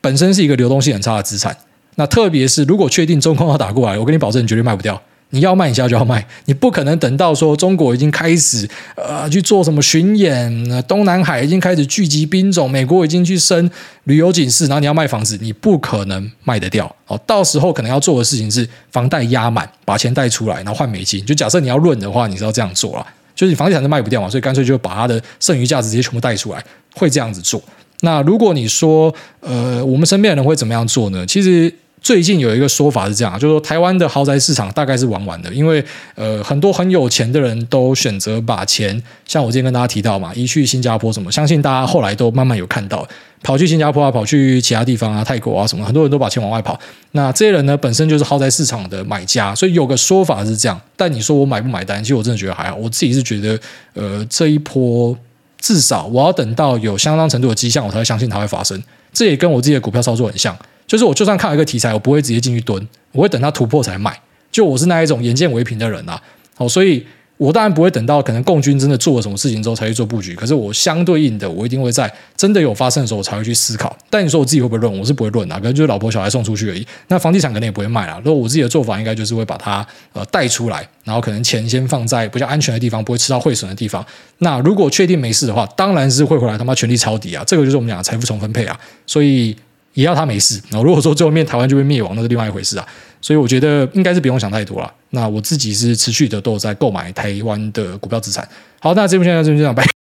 [0.00, 1.56] 本身是一个流动性很差的资产。
[2.00, 4.98] 那特别是如果确定中共要打过来，我跟你保证，你绝对卖不掉。
[5.32, 13.70] 你要卖，你现在就要卖，你不可能等到说中国已经开始呃去做什么巡演，东南海已经开始聚集兵种，美国已经去升
[14.04, 16.90] 旅游警示，然后你要卖房子，你不可能卖得掉。
[17.06, 21.22] 哦，到时候可能要做的事情是房贷压满，把钱贷出来，然后换美金。
[21.26, 23.06] 就假设你要论的话，你是要这样做了。
[23.36, 27.62] 就是你房地产都卖不掉嘛，所以干脆就把它的剩余价值直接全部贷出来，会这样子做。
[28.00, 31.24] 那如果你说，呃，我们身边的人会怎么样做呢？
[31.26, 31.72] 其实。
[32.00, 35.84] 最近有一个说法是这样，就是说台湾的豪宅市场大概是玩完的，因为
[36.14, 43.06] 呃很多很有钱的人都选择把钱，像我之前跟大家提到嘛，移去新加坡什么，相信大家后来都慢慢有看到，
[43.42, 46.78] 跑去新加坡啊，跑去其他地方啊，泰国啊什么，很多人都把钱往外跑。
[47.12, 50.80] 那这些人呢，本身就是豪宅市场的买家，所以有个说法是这样。
[50.96, 52.02] 但你说我买不买单？
[52.02, 53.60] 其实我真的觉得还好，我自己是觉得，
[53.92, 55.14] 呃，这一波
[55.60, 58.82] 至少我要等到有相当程度的迹象，我才会相信它会发生。
[59.12, 60.56] 这也跟我自己的股票操作很像。
[60.90, 64.20] 就是我就算看到一个题材，我不会直接进去蹲，我会等它突破才买。
[64.50, 66.20] 就我是那一种眼见为凭的人啊，
[66.56, 70.34] 好，所以我当然不会等到可能共军真的做了什么事情之后才去做布局。
[70.34, 73.96] 可是我相对应的，我一定会在真的有发生的时候我才会去思考。
[74.10, 74.98] 但你说我自己会不会论？
[74.98, 76.84] 我是不会论啊，可能就是老婆小孩送出去而已。
[77.06, 78.20] 那房地产可能也不会卖啦。
[78.24, 84.04] 如果我自己的做法应该就是会把它呃带出来，然后可能钱先放在比较安全的地方，不会吃到汇损的地方。
[84.38, 87.44] 那如果确定没事的话，当然是会回来他妈全力抄底啊。
[87.46, 88.76] 这个就是我们讲的财富重分配啊。
[89.06, 89.56] 所以。
[89.94, 92.86] 也要他没事，那如果说最后面台湾就会灭亡，那是另外一回事啊。
[93.20, 94.90] 所以我觉得应该是不用想太多了。
[95.10, 98.48] 那我自己是持续的都有在购买台湾的股票资产。
[98.80, 99.99] 好，那这部现在就这样，拜。